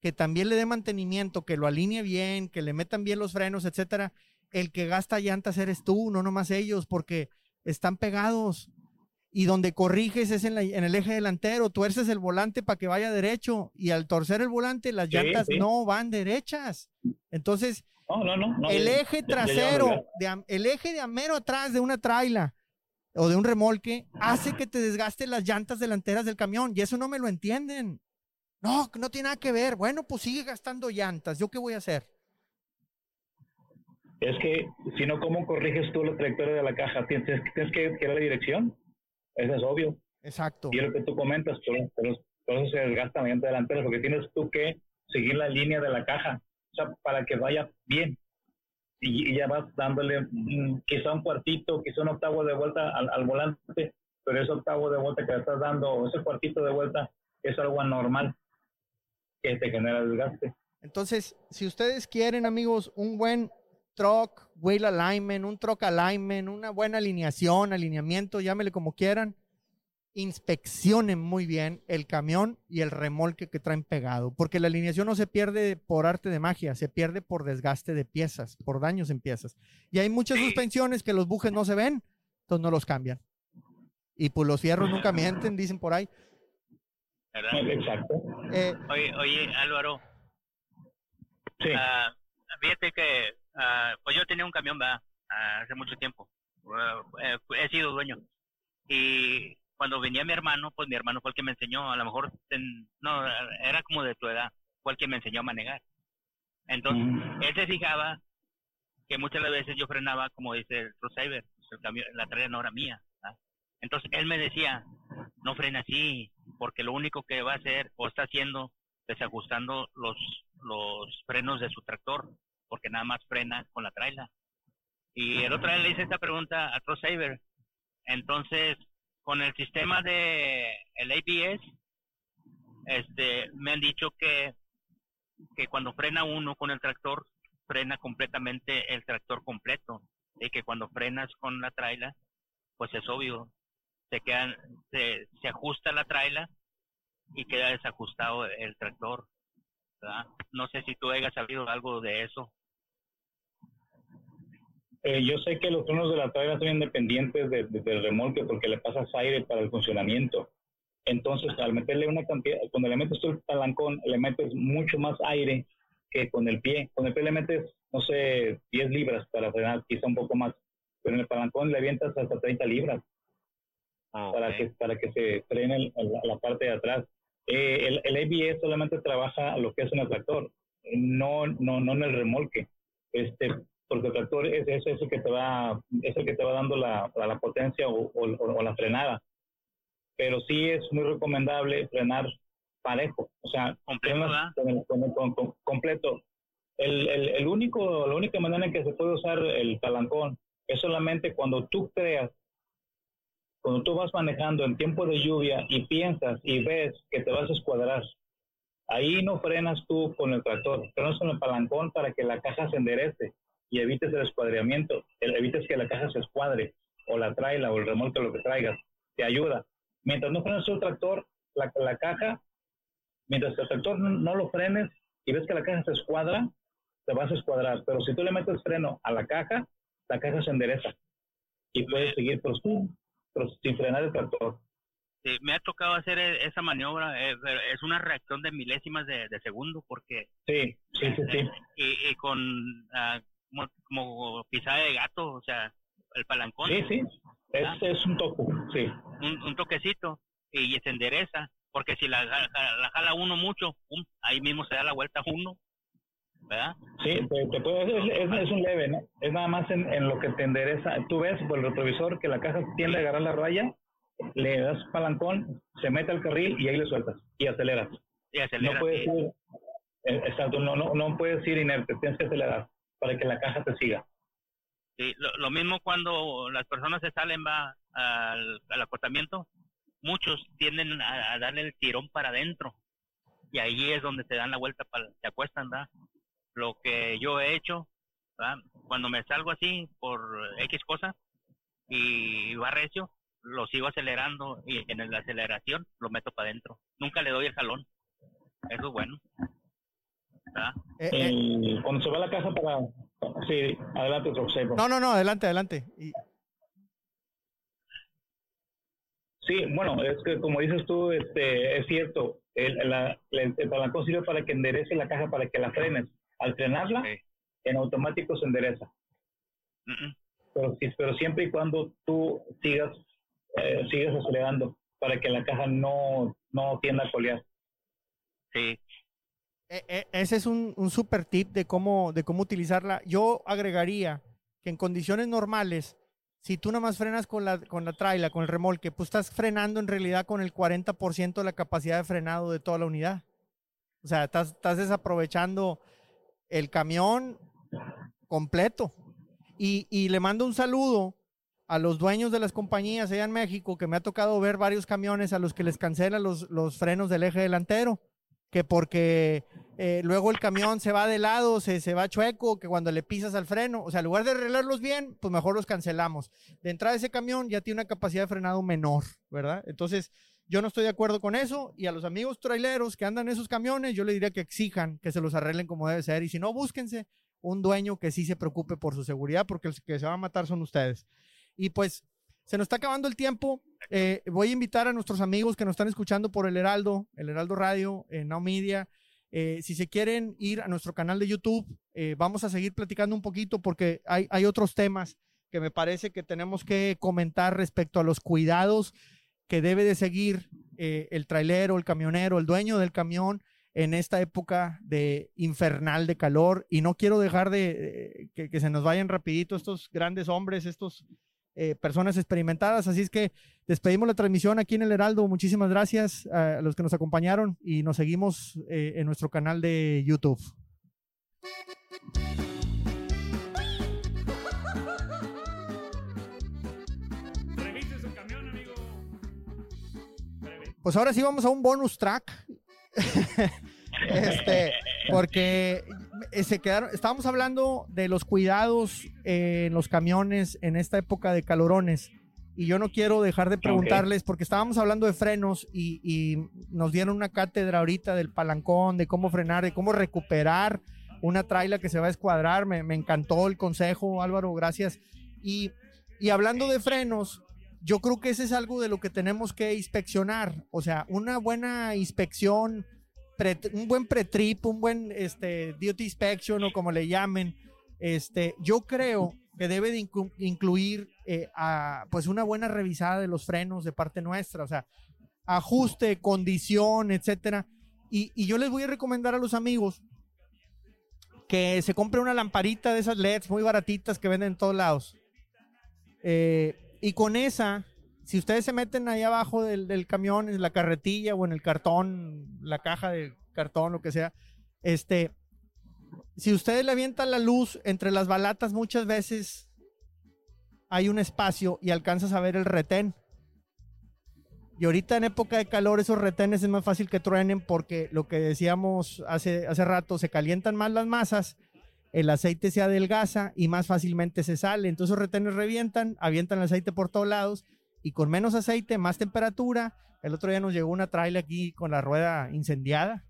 [0.00, 3.64] que también le dé mantenimiento, que lo alinee bien, que le metan bien los frenos,
[3.64, 4.12] etcétera,
[4.50, 7.28] el que gasta llantas eres tú, no nomás ellos, porque
[7.64, 8.70] están pegados.
[9.30, 12.86] Y donde corriges es en, la, en el eje delantero, tuerces el volante para que
[12.86, 16.90] vaya derecho y al torcer el volante las llantas sí, no van derechas.
[17.30, 21.98] Entonces, no, no, no, el eje trasero, de, el eje de amero atrás de una
[21.98, 22.54] traila
[23.14, 26.96] o de un remolque hace que te desgaste las llantas delanteras del camión y eso
[26.96, 28.00] no me lo entienden.
[28.60, 29.76] No, no tiene nada que ver.
[29.76, 31.38] Bueno, pues sigue gastando llantas.
[31.38, 32.08] ¿Yo qué voy a hacer?
[34.20, 37.06] Es que si no, ¿cómo corriges tú la trayectoria de la caja?
[37.06, 38.76] Tienes, tienes que ir a la dirección.
[39.36, 39.96] Eso es obvio.
[40.22, 40.70] Exacto.
[40.72, 44.26] Y es lo que tú comentas, pero, pero, eso se desgasta mediante delantero, porque tienes
[44.34, 46.40] tú que seguir la línea de la caja,
[46.72, 48.16] o sea, para que vaya bien.
[49.00, 53.08] Y, y ya vas dándole mm, quizá un cuartito, quizá un octavo de vuelta al,
[53.10, 56.72] al, volante, pero ese octavo de vuelta que le estás dando, o ese cuartito de
[56.72, 57.08] vuelta,
[57.44, 58.34] es algo anormal
[59.40, 60.52] que te genera desgaste.
[60.80, 63.50] Entonces, si ustedes quieren, amigos, un buen
[63.98, 69.34] truck, wheel alignment, un truck alignment, una buena alineación, alineamiento, llámele como quieran,
[70.14, 75.16] inspeccionen muy bien el camión y el remolque que traen pegado, porque la alineación no
[75.16, 79.20] se pierde por arte de magia, se pierde por desgaste de piezas, por daños en
[79.20, 79.56] piezas.
[79.90, 82.04] Y hay muchas suspensiones que los bujes no se ven,
[82.42, 83.20] entonces no los cambian.
[84.14, 86.08] Y pues los fierros nunca mienten, dicen por ahí.
[87.34, 87.68] ¿Verdad?
[87.68, 88.14] Exacto.
[88.52, 90.00] Eh, oye, oye, Álvaro.
[91.60, 91.70] Sí.
[91.70, 96.28] Uh, fíjate que Uh, pues yo tenía un camión, va, uh, hace mucho tiempo.
[96.62, 98.16] Uh, he sido dueño.
[98.88, 102.04] Y cuando venía mi hermano, pues mi hermano fue el que me enseñó, a lo
[102.04, 102.32] mejor,
[103.00, 103.26] no,
[103.62, 104.50] era como de tu edad,
[104.82, 105.82] fue el que me enseñó a manejar.
[106.68, 107.42] Entonces, mm.
[107.42, 108.20] él se fijaba
[109.08, 111.44] que muchas veces yo frenaba, como dice el Saber,
[112.14, 113.00] la traía no era mía.
[113.80, 114.84] Entonces, él me decía,
[115.42, 118.72] no frena así, porque lo único que va a hacer o está haciendo
[119.06, 120.16] desajustando los,
[120.62, 122.28] los frenos de su tractor,
[122.68, 124.28] porque nada más frena con la traila.
[125.14, 127.40] Y el otro día le hice esta pregunta a Saber.
[128.04, 128.76] Entonces,
[129.22, 131.60] con el sistema de el ABS,
[132.86, 134.54] este, me han dicho que,
[135.56, 137.26] que cuando frena uno con el tractor,
[137.66, 140.02] frena completamente el tractor completo.
[140.40, 142.14] Y que cuando frenas con la traila,
[142.76, 143.50] pues es obvio,
[144.08, 144.56] se quedan,
[144.90, 146.48] se, se ajusta la traila
[147.34, 149.26] y queda desajustado el tractor.
[150.52, 152.52] No sé si tú hayas sabido algo de eso.
[155.04, 158.78] Eh, yo sé que los frenos de la traila son independientes del remolque porque le
[158.78, 160.50] pasas aire para el funcionamiento.
[161.04, 165.66] Entonces, al meterle una cantidad, cuando le metes el palancón, le metes mucho más aire
[166.10, 166.90] que con el pie.
[166.94, 170.54] Con el pie le metes, no sé, 10 libras para frenar, quizá un poco más.
[171.02, 173.02] Pero en el palancón le avientas hasta 30 libras
[174.12, 177.06] ah, para, que, para que se frene la, parte de atrás.
[177.46, 180.50] Eh, el, el ABS solamente trabaja lo que es un tractor,
[180.92, 182.68] no, no, no en el remolque.
[183.12, 183.48] Este,
[183.88, 186.76] porque el tractor es, es, el que te va, es el que te va dando
[186.76, 189.20] la, la potencia o, o, la frenada.
[190.16, 192.26] Pero sí es muy recomendable frenar
[192.82, 194.26] parejo, o sea, completo.
[195.34, 196.20] Con completo.
[196.76, 200.80] El, el, el, único, la única manera en que se puede usar el palancón es
[200.80, 202.30] solamente cuando tú creas,
[203.62, 207.50] cuando tú vas manejando en tiempo de lluvia y piensas y ves que te vas
[207.50, 208.04] a escuadrar.
[208.86, 212.70] Ahí no frenas tú con el tractor, frenas con el palancón para que la caja
[212.70, 213.34] se enderece
[213.70, 216.74] y evites el escuadriamiento, evites que la caja se escuadre,
[217.06, 218.78] o la traila, o el remolque, lo que traigas,
[219.16, 219.64] te ayuda.
[220.04, 222.40] Mientras no frenes el tractor, la, la caja,
[223.28, 224.90] mientras el tractor no, lo frenes
[225.24, 226.48] y ves que la caja se escuadra,
[227.06, 227.82] te vas a escuadrar.
[227.84, 229.66] Pero si tú le metes freno a la caja,
[230.08, 230.94] la caja se endereza
[231.72, 232.58] y puedes seguir por
[233.62, 234.58] sin frenar el tractor.
[235.24, 237.36] Sí, me ha tocado hacer e, esa maniobra, eh,
[237.72, 240.28] es una reacción de milésimas de, segundo porque...
[240.46, 241.48] Sí, sí, sí, sí.
[242.10, 242.38] Y, con
[242.92, 243.20] ah,
[243.84, 245.72] como, pisada de gato, o sea,
[246.14, 246.68] el palancón.
[246.68, 247.02] Sí, sí,
[247.52, 247.76] es, ah.
[247.80, 248.92] es un toque, sí.
[249.20, 250.20] Un, toquecito
[250.52, 253.74] y se endereza, porque si la, la, jala uno mucho,
[254.22, 255.56] ahí mismo se da la vuelta uno,
[256.42, 256.76] ¿verdad?
[257.02, 259.00] Sí, te, puede, es, es, un leve, ¿no?
[259.20, 260.96] Es nada más en, en, lo que te endereza.
[261.08, 263.74] Tú ves por el retrovisor que la caja tiende a agarrar la raya,
[264.34, 267.88] le das palancón, se mete al carril y ahí le sueltas y aceleras.
[268.32, 268.74] Y aceleras.
[268.74, 269.32] No puedes ir,
[270.04, 273.62] eh, exacto, no, no, no puedes ir inerte, tienes que acelerar para que la caja
[273.64, 274.04] te siga.
[274.98, 278.88] Sí, lo, mismo cuando las personas se salen va al, al
[280.02, 282.74] muchos tienden a, darle el tirón para adentro
[283.52, 285.70] y ahí es donde se dan la vuelta, para, se acuestan.
[286.54, 287.86] Lo que yo he hecho,
[288.86, 290.20] cuando me salgo así por
[290.58, 291.14] X cosa
[291.88, 293.10] y va recio,
[293.42, 296.78] lo sigo acelerando y en la aceleración lo meto para adentro.
[296.98, 297.86] Nunca le doy el jalón.
[298.68, 299.18] Eso es bueno.
[300.98, 302.78] Eh, eh, cuando se va a la casa para...
[303.46, 304.30] Sí, adelante,
[304.76, 305.84] No, no, no, adelante, adelante.
[309.48, 314.22] Sí, bueno, es que como dices tú, este, es cierto, el, la, el, palancón sirve
[314.22, 316.06] para que enderece la caja, para que la frenes.
[316.38, 317.02] Al frenarla,
[317.64, 318.92] en automático se endereza.
[320.54, 322.94] Pero, pero siempre y cuando tú sigas,
[323.56, 327.42] eh, sigas acelerando para que la caja no, no tienda a colear.
[328.52, 328.78] Sí,
[329.68, 333.02] ese es un, un, super tip de cómo, de cómo utilizarla.
[333.04, 334.22] Yo agregaría
[334.62, 335.96] que en condiciones normales,
[336.40, 339.30] si tú nada más frenas con la, con la traila, con el remolque, pues estás
[339.30, 343.24] frenando en realidad con el 40% de la capacidad de frenado de toda la unidad.
[344.02, 345.80] O sea, estás, estás desaprovechando
[346.48, 347.38] el camión
[348.26, 348.94] completo.
[349.58, 351.16] Y, y le mando un saludo
[351.66, 354.86] a los dueños de las compañías allá en México, que me ha tocado ver varios
[354.86, 358.00] camiones a los que les cancelan los, los frenos del eje delantero
[358.50, 359.44] que porque
[359.76, 363.02] eh, luego el camión se va de lado, se, se va chueco, que cuando le
[363.02, 366.30] pisas al freno, o sea, en lugar de arreglarlos bien, pues mejor los cancelamos.
[366.62, 369.62] De entrada ese camión ya tiene una capacidad de frenado menor, ¿verdad?
[369.66, 370.10] Entonces,
[370.46, 373.34] yo no estoy de acuerdo con eso y a los amigos traileros que andan en
[373.34, 376.28] esos camiones, yo le diría que exijan que se los arreglen como debe ser y
[376.28, 377.06] si no, búsquense
[377.40, 380.18] un dueño que sí se preocupe por su seguridad porque los que se van a
[380.18, 381.06] matar son ustedes.
[381.56, 382.02] Y pues
[382.46, 383.62] se nos está acabando el tiempo.
[383.90, 387.28] Eh, voy a invitar a nuestros amigos que nos están escuchando por el Heraldo, el
[387.28, 388.88] Heraldo Radio, en Now Media.
[389.30, 393.14] Eh, si se quieren ir a nuestro canal de YouTube, eh, vamos a seguir platicando
[393.14, 395.16] un poquito porque hay, hay otros temas
[395.50, 398.94] que me parece que tenemos que comentar respecto a los cuidados
[399.46, 403.42] que debe de seguir eh, el trailero, el camionero, el dueño del camión
[403.74, 408.70] en esta época de infernal de calor y no quiero dejar de que, que, se
[408.70, 411.04] nos vayan rapidito estos grandes hombres, estos
[411.60, 412.86] eh, personas experimentadas.
[412.86, 413.32] Así es que
[413.68, 415.28] despedimos la transmisión aquí en el Heraldo.
[415.28, 420.02] Muchísimas gracias a los que nos acompañaron y nos seguimos eh, en nuestro canal de
[420.06, 420.40] YouTube.
[430.82, 432.32] Pues ahora sí vamos a un bonus track.
[434.08, 434.72] este,
[435.10, 435.84] porque
[436.32, 441.42] eh, se quedaron, estábamos hablando de los cuidados en los camiones en esta época de
[441.42, 442.10] calorones.
[442.58, 446.36] Y yo no quiero dejar de preguntarles, porque estábamos hablando de frenos y,
[446.70, 450.80] nos dieron una cátedra ahorita del palancón, de cómo frenar, de cómo recuperar
[451.22, 452.66] una traila que se va a escuadrar.
[452.66, 454.98] Me, encantó el consejo, Álvaro, gracias.
[455.40, 455.70] Y,
[456.18, 457.44] y hablando de frenos,
[457.80, 460.66] yo creo que ese es algo de lo que tenemos que inspeccionar.
[460.72, 462.84] O sea, una buena inspección
[463.72, 467.54] un buen pre-trip, un buen este, duty inspection o como le llamen,
[468.00, 471.48] este, yo creo que debe de incluir eh,
[472.10, 474.86] pues una buena revisada de los frenos de parte nuestra, o sea,
[475.44, 477.66] ajuste, condición, etcétera.
[478.10, 480.02] Y, y yo les voy a recomendar a los amigos
[481.48, 485.16] que se compre una lamparita de esas LEDs muy baratitas que venden en todos lados.
[486.22, 487.84] Eh, y con esa
[488.28, 492.58] si ustedes se meten ahí abajo del, camión, en la carretilla o en el cartón,
[492.60, 494.34] la caja de cartón, lo que sea,
[494.82, 495.30] este,
[496.36, 499.68] si ustedes le avientan la luz entre las balatas, muchas veces
[500.88, 503.14] hay un espacio y alcanzas a ver el retén.
[504.78, 508.28] Y ahorita en época de calor esos retenes es más fácil que truenen porque lo
[508.28, 511.56] que decíamos hace, hace rato, se calientan más las masas,
[512.12, 514.88] el aceite se adelgaza y más fácilmente se sale.
[514.88, 517.64] Entonces esos retenes revientan, avientan el aceite por todos lados
[518.02, 519.96] y con menos aceite, más temperatura.
[520.22, 523.24] El otro día nos llegó una trailer aquí con la rueda incendiada.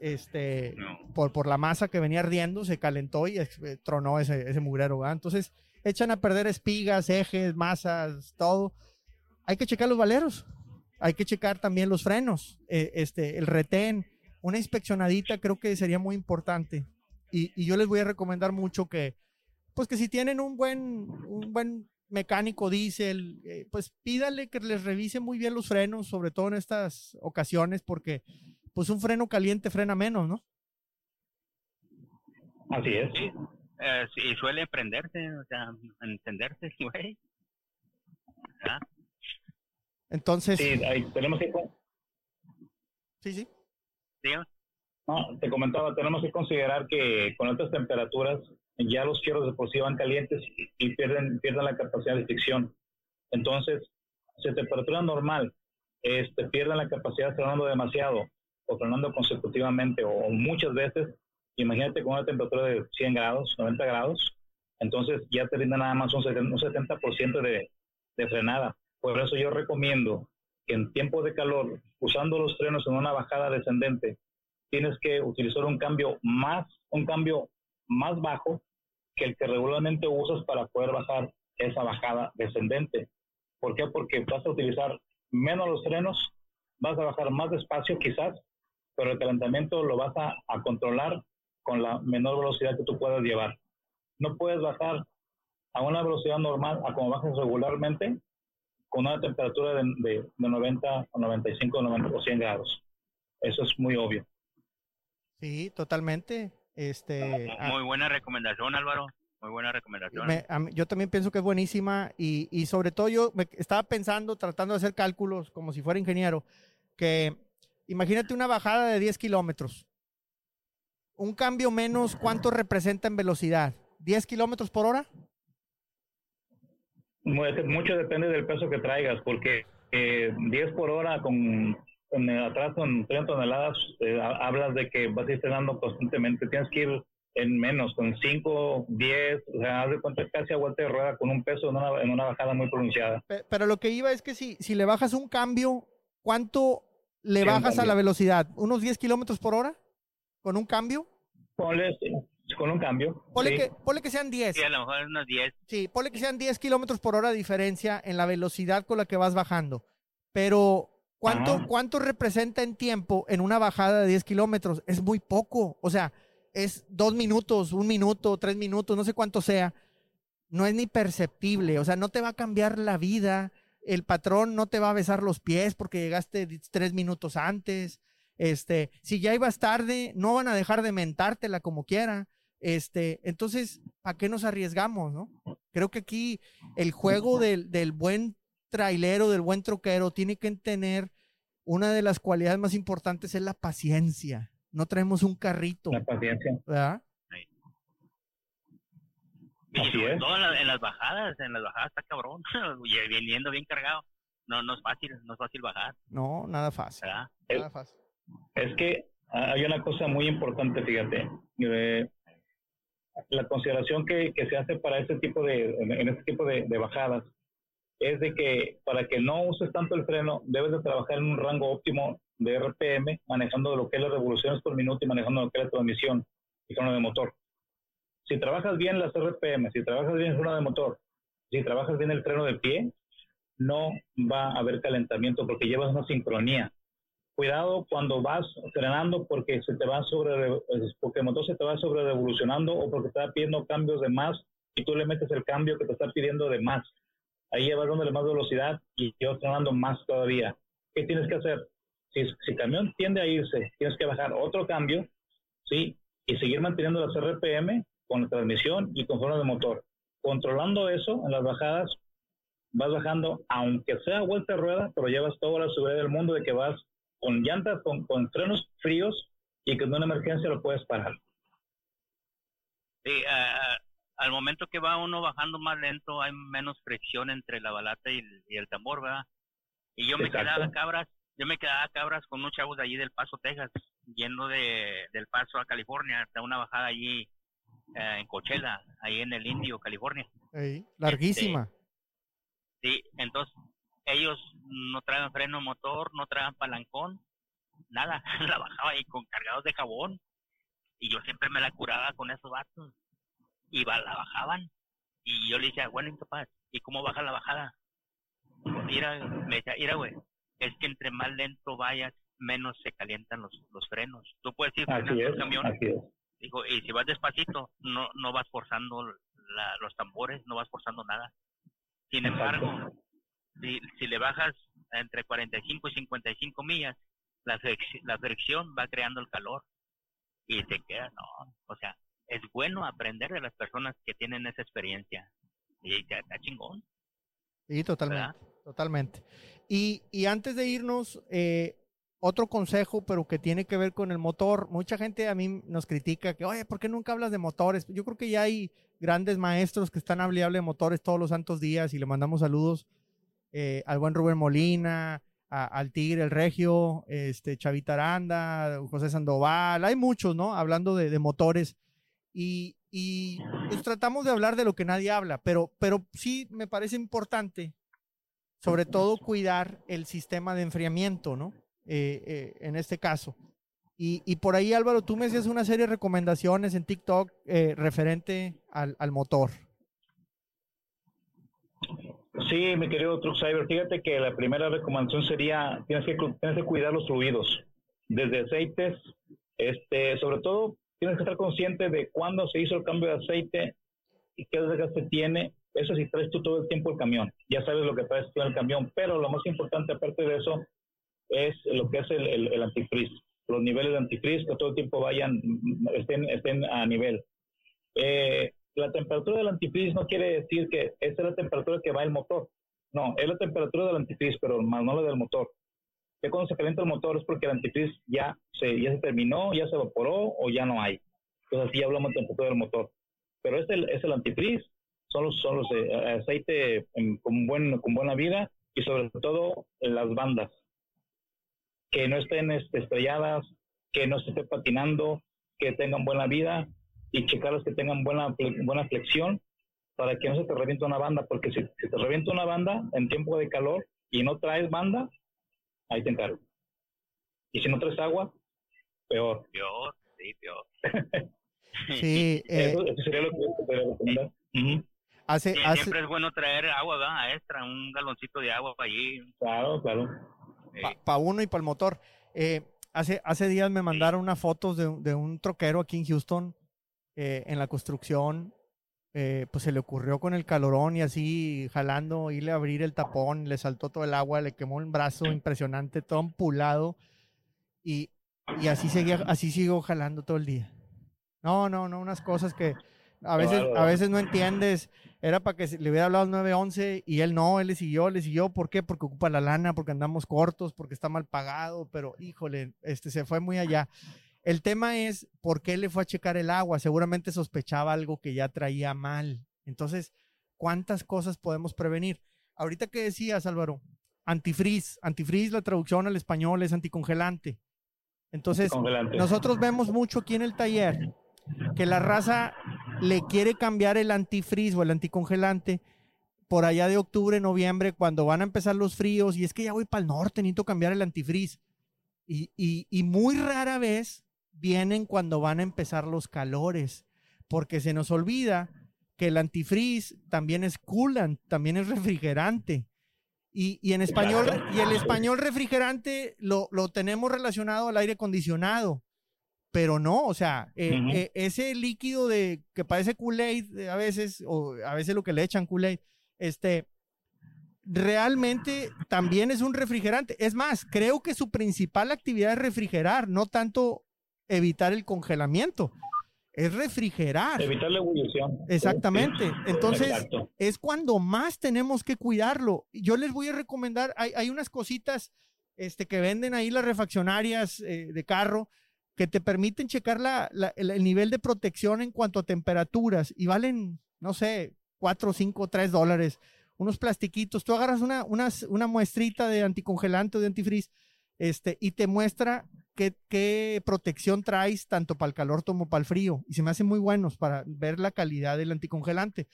[0.00, 0.74] Este,
[1.14, 3.48] por, por la masa que venía ardiendo, se calentó y eh,
[3.82, 5.06] tronó ese, ese mugrero.
[5.06, 5.52] Entonces,
[5.84, 8.72] echan a perder espigas, ejes, masas, todo.
[9.44, 10.46] Hay que checar los valeros.
[11.00, 14.06] Hay que checar también los frenos, eh, este, el retén.
[14.42, 16.86] Una inspeccionadita creo que sería muy importante.
[17.32, 19.16] Y, y, yo les voy a recomendar mucho que,
[19.74, 24.84] pues que si tienen un buen, un buen mecánico diésel, eh, pues pídale que les
[24.84, 28.22] revise muy bien los frenos, sobre todo en estas ocasiones, porque
[28.72, 30.42] pues un freno caliente frena menos, ¿no?
[32.70, 33.12] Así es.
[33.12, 33.32] Sí,
[33.80, 37.18] eh, y suele prenderse, o sea, encenderse, güey.
[40.10, 40.58] Entonces.
[40.58, 41.52] Sí, ahí tenemos que.
[43.20, 43.48] Sí, sí.
[45.06, 48.40] No, te comentaba, tenemos que considerar que con estas temperaturas
[48.78, 50.42] ya los fierros de por sí van calientes
[50.78, 52.74] y pierden, pierden la capacidad de fricción.
[53.32, 53.82] Entonces,
[54.36, 55.52] si a temperatura normal
[56.02, 58.26] este, pierden la capacidad frenando demasiado
[58.70, 61.14] o frenando consecutivamente o, muchas veces,
[61.56, 64.36] imagínate con una temperatura de 100 grados, 90 grados,
[64.78, 67.68] entonces ya te brinda nada más un 70%, de,
[68.16, 68.76] de frenada.
[69.00, 70.28] Por eso yo recomiendo
[70.66, 74.18] que en tiempo de calor, usando los frenos en una bajada descendente,
[74.70, 77.48] tienes que utilizar un cambio más, un cambio
[77.88, 78.62] más bajo
[79.16, 83.08] que el que regularmente usas para poder bajar esa bajada descendente.
[83.58, 83.88] ¿Por qué?
[83.88, 84.98] Porque vas a utilizar
[85.32, 86.16] menos los frenos,
[86.78, 88.40] vas a bajar más despacio quizás,
[89.00, 91.22] pero el calentamiento lo vas a, controlar
[91.62, 93.58] con la menor velocidad que tú puedas llevar.
[94.18, 95.06] No puedes bajar
[95.72, 98.18] a una velocidad normal a como bajas regularmente
[98.90, 102.82] con una temperatura de, de, 90 o 95 90 o 100 grados.
[103.40, 104.26] Eso es muy obvio.
[105.40, 106.52] Sí, totalmente.
[106.74, 109.06] Este, muy buena recomendación, Álvaro.
[109.40, 110.28] Muy buena recomendación.
[110.74, 114.74] yo también pienso que es buenísima y, y sobre todo yo me estaba pensando, tratando
[114.74, 116.44] de hacer cálculos como si fuera ingeniero,
[116.96, 117.34] que
[117.90, 119.86] imagínate una bajada de 10 kilómetros.
[121.16, 123.74] Un cambio menos, ¿cuánto representa en velocidad?
[123.98, 125.04] ¿10 kilómetros por hora?
[127.24, 131.76] Mucho depende del peso que traigas, porque eh, 10 por hora con
[132.12, 136.68] en atrás con 30 toneladas, eh, hablas de que vas a ir dando constantemente, tienes
[136.70, 137.02] que ir
[137.34, 141.16] en menos, con 5, 10, o sea, haz de cuenta casi a vuelta de rueda
[141.16, 143.22] con un peso en una, en una bajada muy pronunciada.
[143.48, 145.86] Pero, lo que iba es que si, si le bajas un cambio,
[146.22, 146.89] ¿cuánto
[147.22, 148.48] le bajas a la velocidad?
[148.56, 149.76] ¿Unos 10 kilómetros por hora?
[150.42, 151.06] ¿Con un cambio?
[151.56, 151.98] Ponle,
[152.56, 153.24] con un cambio.
[153.32, 154.56] Ponle, que, ponle que sean 10.
[154.56, 155.54] Sí, a lo mejor unos 10.
[155.66, 159.04] Sí, ponle que sean 10 kilómetros por hora de diferencia en la velocidad con la
[159.04, 159.84] que vas bajando.
[160.32, 164.82] Pero ¿Cuánto, ¿Cuánto representa en tiempo en una bajada de 10 kilómetros?
[164.86, 165.78] Es muy poco.
[165.82, 166.14] O sea,
[166.54, 169.74] es dos minutos, un minuto, tres minutos, no sé cuánto sea.
[170.48, 171.78] No es ni perceptible.
[171.78, 173.52] O sea, no te va a cambiar la vida,
[173.82, 178.00] el patrón no te va a besar los pies porque llegaste tres minutos antes.
[178.38, 182.28] Este, si ya ibas tarde, no van a dejar de mentártela como quiera.
[182.60, 185.30] Este, entonces, ¿para qué nos arriesgamos, no?
[185.72, 186.40] Creo que aquí
[186.76, 188.36] el juego del, del buen
[188.70, 191.10] trailero, del buen troquero, tiene que tener
[191.64, 194.52] una de las cualidades más importantes es la paciencia.
[194.72, 195.90] No traemos un carrito.
[195.90, 196.58] La paciencia.
[196.66, 197.02] ¿Verdad?
[199.72, 202.42] Y sobre todo en, las bajadas, en las bajadas está cabrón,
[203.08, 204.02] viniendo bien cargado.
[204.46, 205.94] No, no es fácil, no es fácil bajar.
[206.08, 207.08] No, nada fácil.
[207.08, 207.96] Nada fácil.
[208.54, 211.30] Es que hay una cosa muy importante, fíjate.
[211.58, 212.08] Eh,
[213.28, 216.78] la consideración que, que, se hace para este tipo de, en este tipo de, de,
[216.78, 217.22] bajadas
[218.00, 221.38] es de que para que no uses tanto el freno, debes de trabajar en un
[221.38, 225.50] rango óptimo de RPM, manejando lo que es las revoluciones por minuto y manejando lo
[225.50, 226.24] que es la transmisión
[226.68, 227.34] y freno de motor.
[228.30, 230.98] Si trabajas bien las RPM, si trabajas bien el freno de motor,
[231.50, 232.92] si trabajas bien el freno de pie,
[233.58, 233.90] no
[234.30, 236.72] va a haber calentamiento porque llevas una sincronía.
[237.34, 240.62] Cuidado cuando vas frenando porque se te va sobre
[241.00, 244.40] porque el motor se te va sobre revolucionando o porque está pidiendo cambios de más
[244.76, 246.86] y tú le metes el cambio que te está pidiendo de más.
[247.50, 250.56] Ahí llevas dándole más velocidad y yo frenando más todavía.
[250.94, 251.66] ¿Qué tienes que hacer?
[252.12, 255.08] Si, si el camión tiende a irse, tienes que bajar otro cambio,
[255.64, 255.96] ¿sí?
[256.26, 259.84] Y seguir manteniendo las RPM con la transmisión y con freno de motor.
[260.20, 261.94] Controlando eso en las bajadas,
[262.72, 266.42] vas bajando, aunque sea vuelta de rueda, pero llevas toda la seguridad del mundo de
[266.42, 266.78] que vas
[267.20, 269.30] con llantas, con, con frenos fríos
[269.64, 271.12] y que en una emergencia lo puedes parar.
[273.04, 273.22] Sí,
[274.16, 278.22] al momento que va uno bajando más lento, hay menos fricción entre la balata y
[278.48, 279.22] el, tambor, ¿verdad?
[279.94, 281.06] Y yo me quedaba cabras,
[281.38, 283.70] yo me quedaba cabras con unos chavos de allí del Paso, Texas,
[284.14, 287.28] yendo de, del Paso a California, hasta una bajada allí
[287.94, 290.26] en Coachella, ahí en el Indio, California.
[290.98, 291.68] larguísima.
[292.82, 293.54] Este, sí, entonces
[294.06, 297.20] ellos no traen freno motor, no traen palancón,
[297.88, 300.20] nada, la bajaba ahí con cargados de jabón
[300.98, 302.92] y yo siempre me la curaba con esos vatos
[303.70, 304.70] y la bajaban
[305.24, 307.74] y yo le decía, bueno, incapaz, ¿y cómo baja la bajada?
[308.86, 310.14] Mira, me decía, mira, güey,
[310.58, 314.36] es que entre más lento vayas, menos se calientan los, los frenos.
[314.42, 315.66] Tú puedes ir frenando el camión
[316.40, 321.32] Dijo, y si vas despacito, no, no vas forzando los tambores, no vas forzando nada.
[322.10, 322.92] Sin embargo,
[323.60, 324.54] si, si le bajas
[324.92, 326.96] entre 45 y 55 millas,
[327.44, 327.58] la,
[328.02, 329.62] la fricción va creando el calor
[330.46, 334.62] y te queda, no, o sea, es bueno aprender de las personas que tienen esa
[334.62, 335.30] experiencia
[335.82, 336.82] y está, está chingón.
[337.68, 339.22] Sí, totalmente, totalmente.
[339.68, 341.76] Y, y antes de irnos, eh,
[342.20, 344.68] otro consejo, pero que tiene que ver con el motor.
[344.70, 347.86] Mucha gente a mí nos critica que, oye, ¿por qué nunca hablas de motores?
[347.88, 351.58] Yo creo que ya hay grandes maestros que están hablando de motores todos los santos
[351.58, 352.86] días y le mandamos saludos
[353.52, 359.84] eh, al buen Rubén Molina, al Tigre, el Regio, este, Chavita Aranda, José Sandoval.
[359.84, 360.54] Hay muchos, ¿no?
[360.54, 361.76] Hablando de, motores.
[362.32, 366.68] Y, y pues tratamos de hablar de lo que nadie habla, pero, pero sí me
[366.68, 367.74] parece importante,
[368.60, 371.52] sobre todo, cuidar el sistema de enfriamiento, ¿no?
[371.86, 373.34] Eh, eh, en este caso.
[373.96, 377.74] Y, y, por ahí, Álvaro, tú me hacías una serie de recomendaciones en TikTok eh,
[377.76, 379.50] referente al, al, motor.
[382.48, 386.64] Sí, mi querido Truck Cyber, fíjate que la primera recomendación sería, tienes que, tienes que
[386.64, 387.62] cuidar los fluidos,
[388.08, 388.98] desde aceites,
[389.58, 393.74] este, sobre todo tienes que estar consciente de cuándo se hizo el cambio de aceite
[394.36, 395.52] y qué desgaste tiene.
[395.74, 398.40] Eso si traes tú todo el tiempo el camión, ya sabes lo que traes tú
[398.40, 400.64] en el camión, pero lo más importante aparte de eso
[401.30, 403.10] es lo que es el, el, el.
[403.48, 405.40] Los niveles de antifreeze que todo el tiempo vayan,
[405.94, 407.24] estén, estén a nivel.
[407.96, 412.04] Eh, la temperatura del antifreeze no quiere decir que esa es la temperatura que va
[412.04, 412.48] el motor.
[412.92, 415.50] No, es la temperatura del antifreeze, pero no la del motor.
[416.22, 419.52] Que cuando se calienta el motor es porque el antifreeze ya se, ya se terminó,
[419.52, 421.00] ya se evaporó o ya no hay.
[421.44, 422.90] Entonces así hablamos de temperatura del motor.
[423.42, 424.64] Pero es es el antifreeze,
[425.08, 426.86] son los, son los eh, aceite
[427.22, 430.50] con, buen, con buena vida y sobre todo las bandas
[431.90, 433.46] que no estén este, estrelladas,
[433.92, 435.22] que no se esté patinando,
[435.58, 436.68] que tengan buena vida
[437.12, 438.34] y checarlas que tengan buena,
[438.64, 439.40] buena flexión
[439.96, 443.08] para que no se te reviente una banda, porque si, te revienta una banda en
[443.08, 445.10] tiempo de calor y no traes banda,
[445.90, 446.38] ahí te encargo.
[447.52, 448.32] Y si no traes agua,
[449.08, 449.44] peor.
[449.52, 450.66] Peor, sí, peor.
[451.88, 453.36] sí, eh, eso, sería lo que
[453.66, 454.30] te recomendar.
[455.26, 457.34] hace, Siempre es bueno traer agua, ¿verdad?
[457.34, 459.20] Extra, un galoncito de agua para allí.
[459.38, 460.08] Claro, claro
[461.04, 462.00] para uno y para el motor.
[462.34, 462.62] Eh,
[462.92, 466.54] hace, hace días me mandaron unas fotos de, de un troquero aquí en Houston,
[467.16, 468.54] eh, en la construcción,
[469.12, 472.94] eh, pues se le ocurrió con el calorón y así jalando, irle a abrir el
[472.94, 476.96] tapón, le saltó todo el agua, le quemó el brazo impresionante, todo empulado
[477.82, 478.10] y,
[478.60, 480.72] y así seguía, así siguió jalando todo el día.
[481.42, 482.74] No, no, no, unas cosas que
[483.22, 484.90] a veces, a veces no entiendes.
[485.22, 488.22] Era para que le hubiera hablado al 911 y él no, él le siguió, le
[488.22, 488.48] siguió.
[488.50, 488.82] ¿Por qué?
[488.82, 493.26] Porque ocupa la lana, porque andamos cortos, porque está mal pagado, pero híjole, este se
[493.26, 493.88] fue muy allá.
[494.42, 496.78] El tema es por qué le fue a checar el agua.
[496.78, 499.44] Seguramente sospechaba algo que ya traía mal.
[499.66, 500.12] Entonces,
[500.56, 502.22] ¿cuántas cosas podemos prevenir?
[502.56, 503.82] Ahorita que decías, Álvaro,
[504.24, 504.98] antifreeze.
[505.02, 507.58] Antifreeze, la traducción al español es anticongelante.
[508.32, 508.70] Entonces,
[509.12, 511.12] nosotros vemos mucho aquí en el taller
[511.74, 512.54] que la raza
[513.00, 515.80] le quiere cambiar el antifreeze o el anticongelante
[516.48, 519.72] por allá de octubre, noviembre, cuando van a empezar los fríos, y es que ya
[519.72, 521.58] voy para el norte, necesito cambiar el antifreeze.
[522.26, 527.04] Y, y muy rara vez vienen cuando van a empezar los calores,
[527.48, 528.70] porque se nos olvida
[529.16, 532.86] que el antifreeze también es coolant, también es refrigerante.
[533.52, 539.02] Y, y en español, y el español refrigerante lo, lo, tenemos relacionado al aire acondicionado,
[539.72, 544.42] pero no, o sea, eh, eh, ese líquido de que parece Kool-Aid eh, a veces,
[544.46, 546.00] o a veces lo que le echan Kool-Aid,
[546.38, 546.88] este,
[547.84, 550.36] realmente también es un refrigerante.
[550.44, 554.04] Es más, creo que su principal actividad es refrigerar, no tanto
[554.48, 555.92] evitar el congelamiento.
[556.52, 557.62] Es refrigerar.
[557.62, 558.58] Evitar la ebullición.
[558.68, 559.52] Exactamente.
[559.66, 560.26] Entonces,
[560.58, 562.88] es cuando más tenemos que cuidarlo.
[562.92, 565.32] Yo les voy a recomendar, hay, hay unas cositas
[565.76, 568.68] este, que venden ahí las refaccionarias eh, de carro
[569.20, 574.00] que te permiten checar la, el, nivel de protección en cuanto a temperaturas y valen,
[574.18, 576.38] no sé, 4, 5, 3 dólares.
[576.78, 577.62] Unos plastiquitos.
[577.62, 580.88] Tú agarras una, una, una muestrita de anticongelante o de antifreeze
[581.38, 586.42] este, y te muestra qué, protección traes tanto para el calor como para el frío.
[586.48, 589.48] Y se me hacen muy buenos para ver la calidad del anticongelante.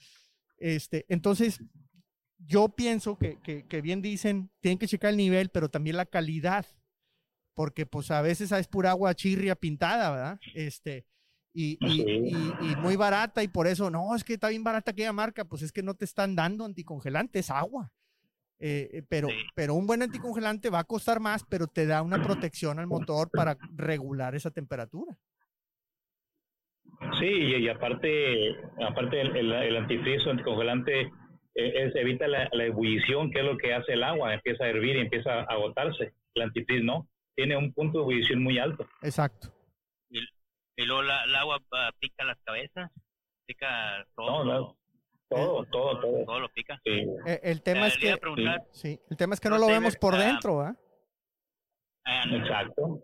[0.59, 1.61] Este, entonces,
[2.37, 3.37] yo pienso que,
[3.67, 6.65] que, bien dicen, tienen que checar el nivel, pero también la calidad,
[7.57, 10.39] porque pues a veces es pura agua chirria pintada, ¿verdad?
[10.53, 11.05] Este,
[11.55, 15.11] y, y, y, muy barata y por eso, no, es que está bien barata aquella
[15.11, 17.91] marca, pues es que no te están dando anticongelante, es agua.
[18.59, 22.21] Eh, eh, pero, pero un buen anticongelante va a costar más, pero te da una
[22.21, 25.17] protección al motor para regular esa temperatura.
[27.19, 28.55] Sí, y, aparte,
[28.87, 31.11] aparte el, el, el anticongelante
[31.55, 34.95] eh, es, evita la, ebullición, que es lo que hace el agua, empieza a hervir
[34.97, 36.13] y empieza a agotarse.
[36.35, 37.07] El antifreeze no,
[37.37, 38.85] tiene un punto de ebullición muy alto.
[39.03, 39.53] Exacto.
[40.09, 40.19] Y,
[40.85, 42.91] luego el agua ah, pica las cabezas,
[43.45, 44.43] pica todo.
[44.43, 44.77] No,
[45.29, 46.25] todo, todo, todo.
[46.25, 46.81] Todo lo pica.
[46.83, 47.05] Sí.
[47.27, 48.17] Eh, el, tema es que,
[48.71, 48.99] sí.
[49.09, 50.75] el tema es que no, lo vemos por dentro, ¿ah?
[52.31, 53.01] Exacto.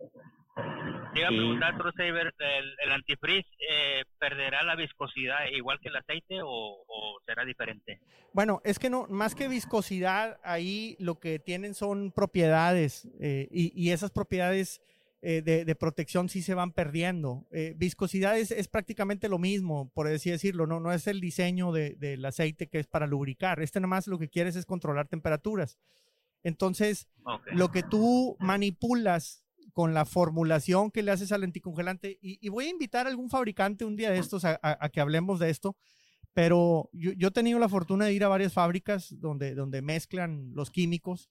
[0.56, 5.96] Te iba a preguntar, Saber, ¿el, el antifreeze eh, perderá la viscosidad igual que el
[5.96, 8.00] aceite o, o, será diferente?
[8.34, 13.72] Bueno, es que no, más que viscosidad, ahí lo que tienen son propiedades eh, y,
[13.76, 14.82] y, esas propiedades
[15.26, 17.46] eh, de, protección sí se van perdiendo.
[17.52, 22.26] Eh, viscosidad es, prácticamente lo mismo, por así decirlo, no, no es el diseño del
[22.26, 23.62] aceite que es para lubricar.
[23.62, 25.80] Este nada más lo que quieres es controlar temperaturas.
[26.44, 27.08] Entonces,
[27.54, 29.43] lo que tú manipulas
[29.74, 33.86] con la formulación que le haces al anticongelante, y, voy a invitar a algún fabricante
[33.86, 35.76] un día de estos a, que hablemos de esto,
[36.34, 40.72] pero yo, he tenido la fortuna de ir a varias fábricas donde, donde mezclan los
[40.72, 41.30] químicos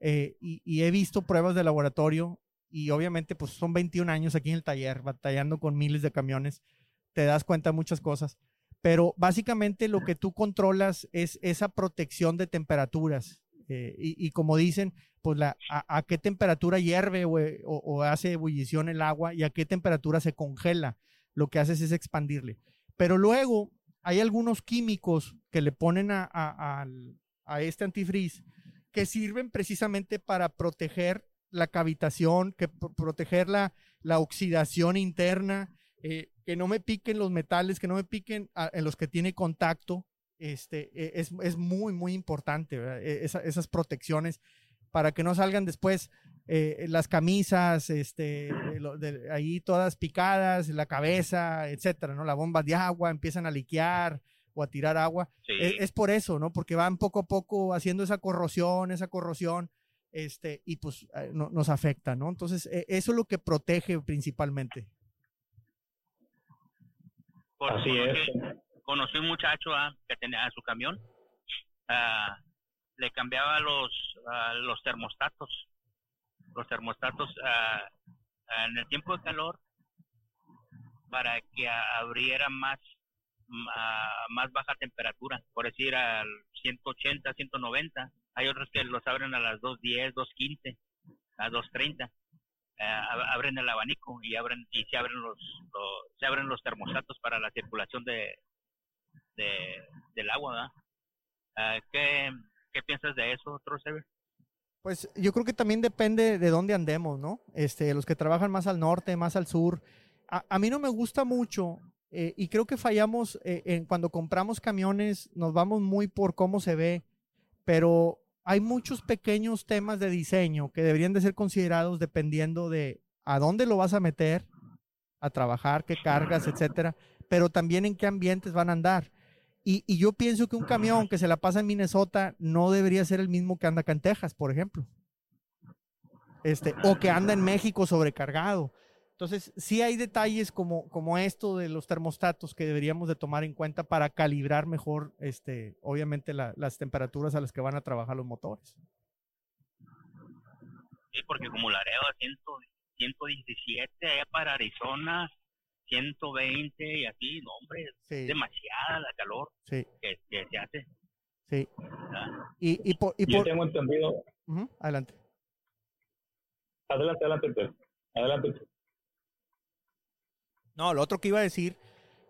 [0.00, 4.50] eh, y, y, he visto pruebas de laboratorio y obviamente pues son 21 años aquí
[4.50, 6.62] en el taller, batallando con miles de camiones,
[7.12, 8.36] te das cuenta de muchas cosas.
[8.84, 13.42] Pero básicamente lo que tú controlas es esa protección de temperaturas.
[13.68, 14.92] Eh, y, como dicen,
[15.24, 20.34] pues a, qué temperatura hierve o, hace ebullición el agua y a qué temperatura se
[20.34, 20.98] congela.
[21.32, 22.58] Lo que haces es expandirle.
[22.98, 23.72] Pero luego
[24.02, 28.44] hay algunos químicos que le ponen a, a este antifreeze
[28.92, 33.72] que sirven precisamente para proteger la cavitación, que proteger la,
[34.02, 35.72] la oxidación interna,
[36.02, 39.32] eh, que no me piquen los metales, que no me piquen en los que tiene
[39.32, 40.06] contacto.
[40.36, 44.40] Este, e, es, es, muy, muy importante e, esas protecciones
[44.94, 46.08] para que no salgan después
[46.46, 48.52] eh, las camisas, este,
[49.32, 52.22] ahí todas picadas, la cabeza, etcétera, ¿no?
[52.22, 54.20] La bomba de agua empiezan a liquear
[54.54, 55.28] o a tirar agua.
[55.48, 56.52] E, es, por eso, ¿no?
[56.52, 59.68] Porque van poco a poco haciendo esa corrosión, esa corrosión
[60.12, 62.28] este, y pues eh, nos afecta, ¿no?
[62.28, 64.86] Entonces, e, eso es lo que protege principalmente.
[67.58, 68.16] Así es.
[68.84, 71.00] Conocí un muchacho ah, que tenía su camión,
[71.88, 72.38] ah,
[72.96, 73.90] le cambiaba los,
[74.30, 75.68] ah, los termostatos,
[76.54, 77.34] los termostatos
[78.66, 79.58] en el tiempo de calor
[81.10, 82.78] para que abriera más
[83.46, 86.26] más baja temperatura, por decir al
[86.62, 88.10] 180, 190.
[88.34, 90.78] Hay otros que los abren a las 210, 215,
[91.38, 92.10] a 230.
[92.76, 92.84] Eh,
[93.32, 95.38] abren el abanico y abren y se abren los,
[96.18, 98.34] se abren los termostatos para la circulación de,
[99.36, 100.72] del agua.
[101.56, 102.32] Uh, ¿qué,
[102.74, 104.04] ¿Qué piensas de eso, Trosever?
[104.82, 107.40] Pues yo creo que también depende de dónde andemos, ¿no?
[107.54, 109.80] Este, los que trabajan más al norte, más al sur.
[110.28, 111.80] A, a mí no me gusta mucho
[112.16, 116.60] eh, y creo que fallamos eh, en cuando compramos camiones, nos vamos muy por cómo
[116.60, 117.04] se ve,
[117.64, 123.40] pero hay muchos pequeños temas de diseño que deberían de ser considerados dependiendo de a
[123.40, 124.46] dónde lo vas a meter
[125.18, 126.94] a trabajar, qué cargas, etcétera,
[127.28, 129.10] pero también en qué ambientes van a andar.
[129.64, 133.18] Y, yo pienso que un camión que se la pasa en Minnesota no debería ser
[133.18, 134.86] el mismo que anda acá en Texas, por ejemplo.
[136.42, 138.74] Este, o que anda en México sobrecargado.
[139.12, 143.54] Entonces, sí hay detalles como, como esto de los termostatos que deberíamos de tomar en
[143.54, 148.26] cuenta para calibrar mejor, este, obviamente, las temperaturas a las que van a trabajar los
[148.26, 148.76] motores.
[151.12, 155.30] Sí, porque como Laredo a 117, allá para Arizona,
[155.88, 160.86] 120 y así, no, hombre, es demasiada la calor que, se hace.
[161.48, 161.68] Sí.
[162.60, 164.24] Y, y, por, y Yo tengo entendido.
[164.80, 165.14] Adelante.
[166.88, 167.74] Adelante, adelante,
[168.14, 168.66] Adelante.
[170.76, 171.76] No, lo otro que iba a decir,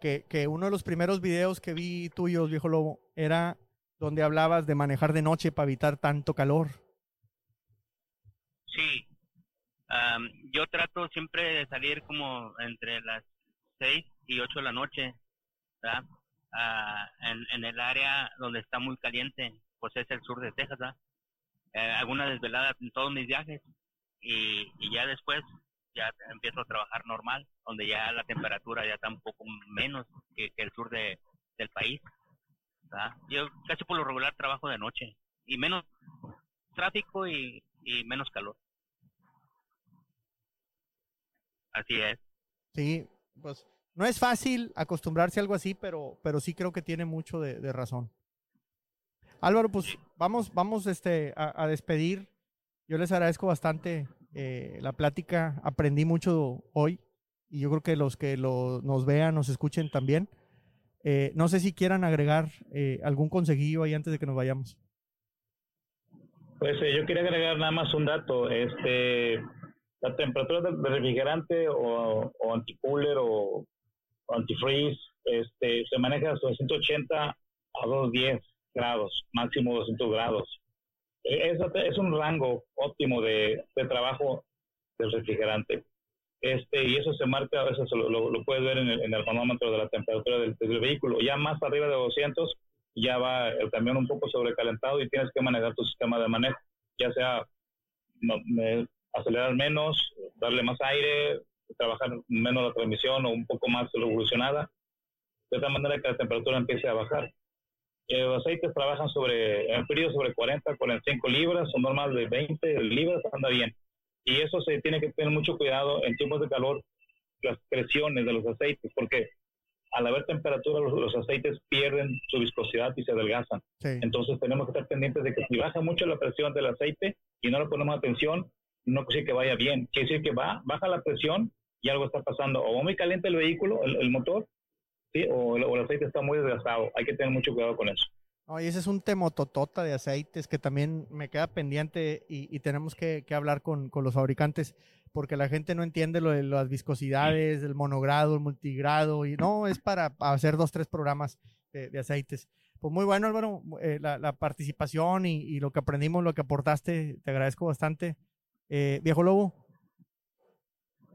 [0.01, 3.57] que, que uno de los primeros videos que vi tuyos, viejo lobo, era
[3.99, 6.69] donde hablabas de manejar de noche para evitar tanto calor.
[8.67, 9.07] Sí.
[10.53, 13.25] yo trato siempre de salir como entre las
[13.79, 15.15] 6 y 8 de la noche,
[15.83, 20.79] ah, en, en, el área donde está muy caliente, pues es el sur de Texas,
[21.75, 23.61] eh, alguna desvelada en todos mis viajes
[24.21, 25.43] y, ya después
[25.95, 30.07] ya empiezo a trabajar normal, donde ya la temperatura ya está un poco menos
[30.37, 31.19] que, el sur de,
[31.59, 32.01] del país.
[33.29, 35.17] Yo casi por lo regular trabajo de noche
[35.47, 35.85] y menos
[36.77, 38.57] tráfico y, y menos calor.
[41.73, 42.19] Así es.
[42.73, 43.09] Sí,
[43.41, 47.41] pues no es fácil acostumbrarse a algo así, pero, pero sí creo que tiene mucho
[47.41, 48.11] de, razón.
[49.41, 52.29] Álvaro, pues vamos, vamos este, a, despedir.
[52.89, 55.61] Yo les agradezco bastante eh, la plática.
[55.63, 56.99] Aprendí mucho hoy
[57.49, 60.29] y yo creo que los que lo, nos vean, nos escuchen también.
[61.05, 64.77] Eh, no sé si quieran agregar eh, algún consejillo ahí antes de que nos vayamos.
[66.59, 68.49] Pues yo quería agregar nada más un dato.
[68.49, 69.41] Este,
[70.05, 73.65] la temperatura del refrigerante o, o anticooler o
[74.29, 78.43] antifreeze este, se maneja a 180 a 210
[78.75, 80.61] grados, máximo 200 grados.
[81.25, 84.45] E, es, es un rango óptimo de, de, trabajo
[84.99, 85.85] del refrigerante.
[86.43, 89.25] Este, y eso se marca, a veces lo, lo, puedes ver en el, en el,
[89.25, 91.19] manómetro de la temperatura del, del, vehículo.
[91.21, 92.53] Ya más arriba de 200,
[92.97, 96.59] ya va el camión un poco sobrecalentado y tienes que manejar tu sistema de manejo,
[96.99, 97.47] ya sea
[99.15, 99.97] acelerar menos,
[100.35, 101.41] darle más aire,
[101.79, 104.71] trabajar menos la transmisión o un poco más evolucionada,
[105.51, 107.33] de tal manera que la temperatura empiece a bajar.
[108.09, 112.81] Eh, los aceites trabajan sobre, en frío sobre 40, 45 libras, son normales de 20
[112.83, 113.75] libras, anda bien.
[114.25, 116.83] Y eso se tiene que tener mucho cuidado en tiempos de calor,
[117.43, 119.31] las presiones de los aceites, porque
[119.93, 123.61] al haber temperatura los, aceites pierden su viscosidad y se adelgazan.
[123.83, 127.51] Entonces tenemos que estar pendientes de que si baja mucho la presión del aceite y
[127.51, 128.51] no le ponemos atención,
[128.87, 132.07] no quiere decir que vaya bien, quiere decir que va, baja la presión y algo
[132.07, 132.63] está pasando.
[132.63, 134.47] O muy caliente el vehículo, el, motor,
[135.13, 135.27] ¿sí?
[135.31, 136.91] o, el, aceite está muy desgastado.
[136.97, 138.05] Hay que tener mucho cuidado con eso.
[138.47, 143.25] Oye, ese es un temototota de aceites que también me queda pendiente y, tenemos que,
[143.31, 144.75] hablar con, los fabricantes
[145.13, 149.67] porque la gente no entiende lo de las viscosidades, el monogrado, el multigrado y no,
[149.67, 151.39] es para, hacer dos, tres programas
[151.73, 152.49] de, aceites.
[152.81, 157.31] Pues muy bueno, Álvaro, eh, la, participación y, lo que aprendimos, lo que aportaste, te
[157.31, 158.17] agradezco bastante.
[158.69, 159.55] Eh, viejo Lobo.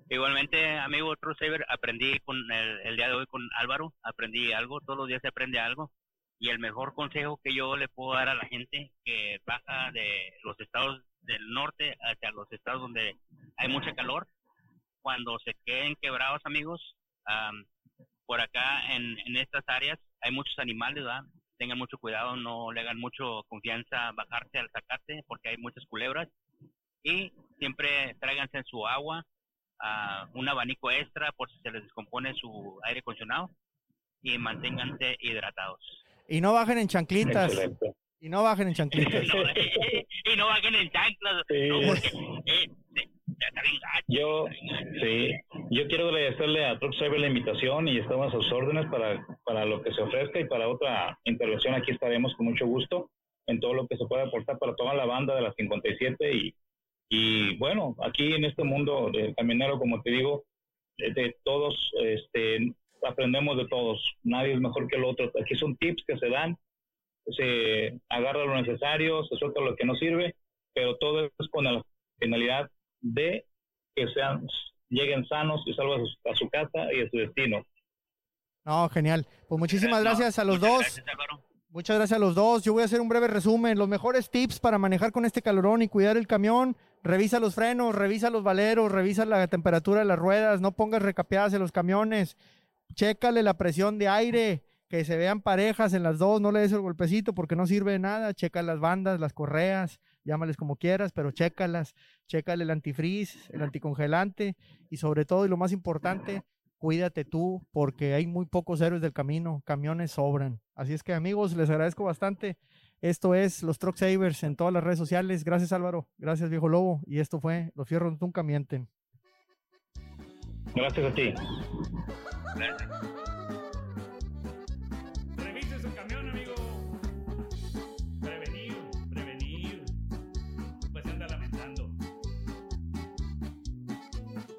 [0.10, 4.98] Igualmente, amigo True Saber, aprendí con el, día de hoy con Álvaro, aprendí algo, todos
[4.98, 5.92] los días se aprende algo.
[6.40, 10.34] Y el mejor consejo que yo le puedo dar a la gente que baja de
[10.44, 13.18] los estados del norte hacia los estados donde
[13.58, 14.28] hay mucha calor,
[15.02, 16.96] cuando se queden quebrados, amigos,
[18.26, 21.04] por acá en, estas áreas hay muchos animales.
[21.58, 26.30] Tengan mucho cuidado, no le hagan mucho confianza bajarse al zacate porque hay muchas culebras
[27.04, 29.26] y siempre tráiganse su agua,
[29.82, 33.50] uh, un abanico extra por si se les descompone su aire acondicionado
[34.22, 35.80] y manténganse hidratados.
[36.28, 37.54] Y no bajen en chanclitas.
[38.20, 39.24] Y no bajen en chanclitas.
[40.26, 41.46] y no bajen en chanclas.
[44.08, 44.46] Yo,
[45.02, 45.32] sí,
[45.72, 49.66] yo quiero agradecerle a Truck Saver la invitación y estamos a sus órdenes para, para
[49.66, 53.10] lo que se ofrezca y para otra intervención aquí estaremos con mucho gusto
[53.48, 56.56] en todo lo que se pueda aportar para toda la banda de la 57 y,
[57.10, 60.46] y bueno, aquí en este mundo del camionero, como te digo,
[60.98, 62.74] de, todos este,
[63.08, 65.32] aprendemos de todos, nadie es mejor que el otro.
[65.42, 66.56] Aquí son tips que se dan,
[67.36, 70.36] se agarra lo necesario, se suelta lo que no sirve,
[70.74, 71.82] pero todo es con la
[72.20, 72.70] finalidad
[73.02, 73.46] de
[73.96, 74.48] que sean
[74.90, 77.64] lleguen sanos y salvos a su, casa y a su destino.
[78.66, 79.28] No, genial.
[79.48, 81.02] Pues muchísimas gracias a los dos.
[81.70, 82.64] Muchas gracias a los dos.
[82.64, 83.78] Yo voy a hacer un breve resumen.
[83.78, 86.76] Los mejores tips para manejar con este calorón y cuidar el camión.
[87.04, 91.54] Revisa los frenos, revisa los valeros, revisa la temperatura de las ruedas, no pongas recapeadas
[91.54, 92.36] en los camiones.
[92.94, 96.72] Chécale la presión de aire, que se vean parejas en las dos, no le des
[96.72, 98.34] el golpecito porque no sirve de nada.
[98.34, 101.94] Checa las bandas, las correas, llámales como quieras, pero chécalas.
[102.28, 104.58] Chécale el antifreeze, el anticongelante
[104.90, 106.42] y sobre todo y lo más importante,
[106.80, 110.60] cuídate tú porque hay muy pocos héroes del camino, camiones sobran.
[110.76, 112.58] Así es que amigos, les agradezco bastante.
[113.02, 115.44] Esto es los Truck Savers en todas las redes sociales.
[115.44, 118.90] Gracias Álvaro, gracias Viejo Lobo y esto fue Los Fierros Nunca Mienten.
[120.76, 121.34] Gracias a ti.
[122.56, 123.19] Gracias.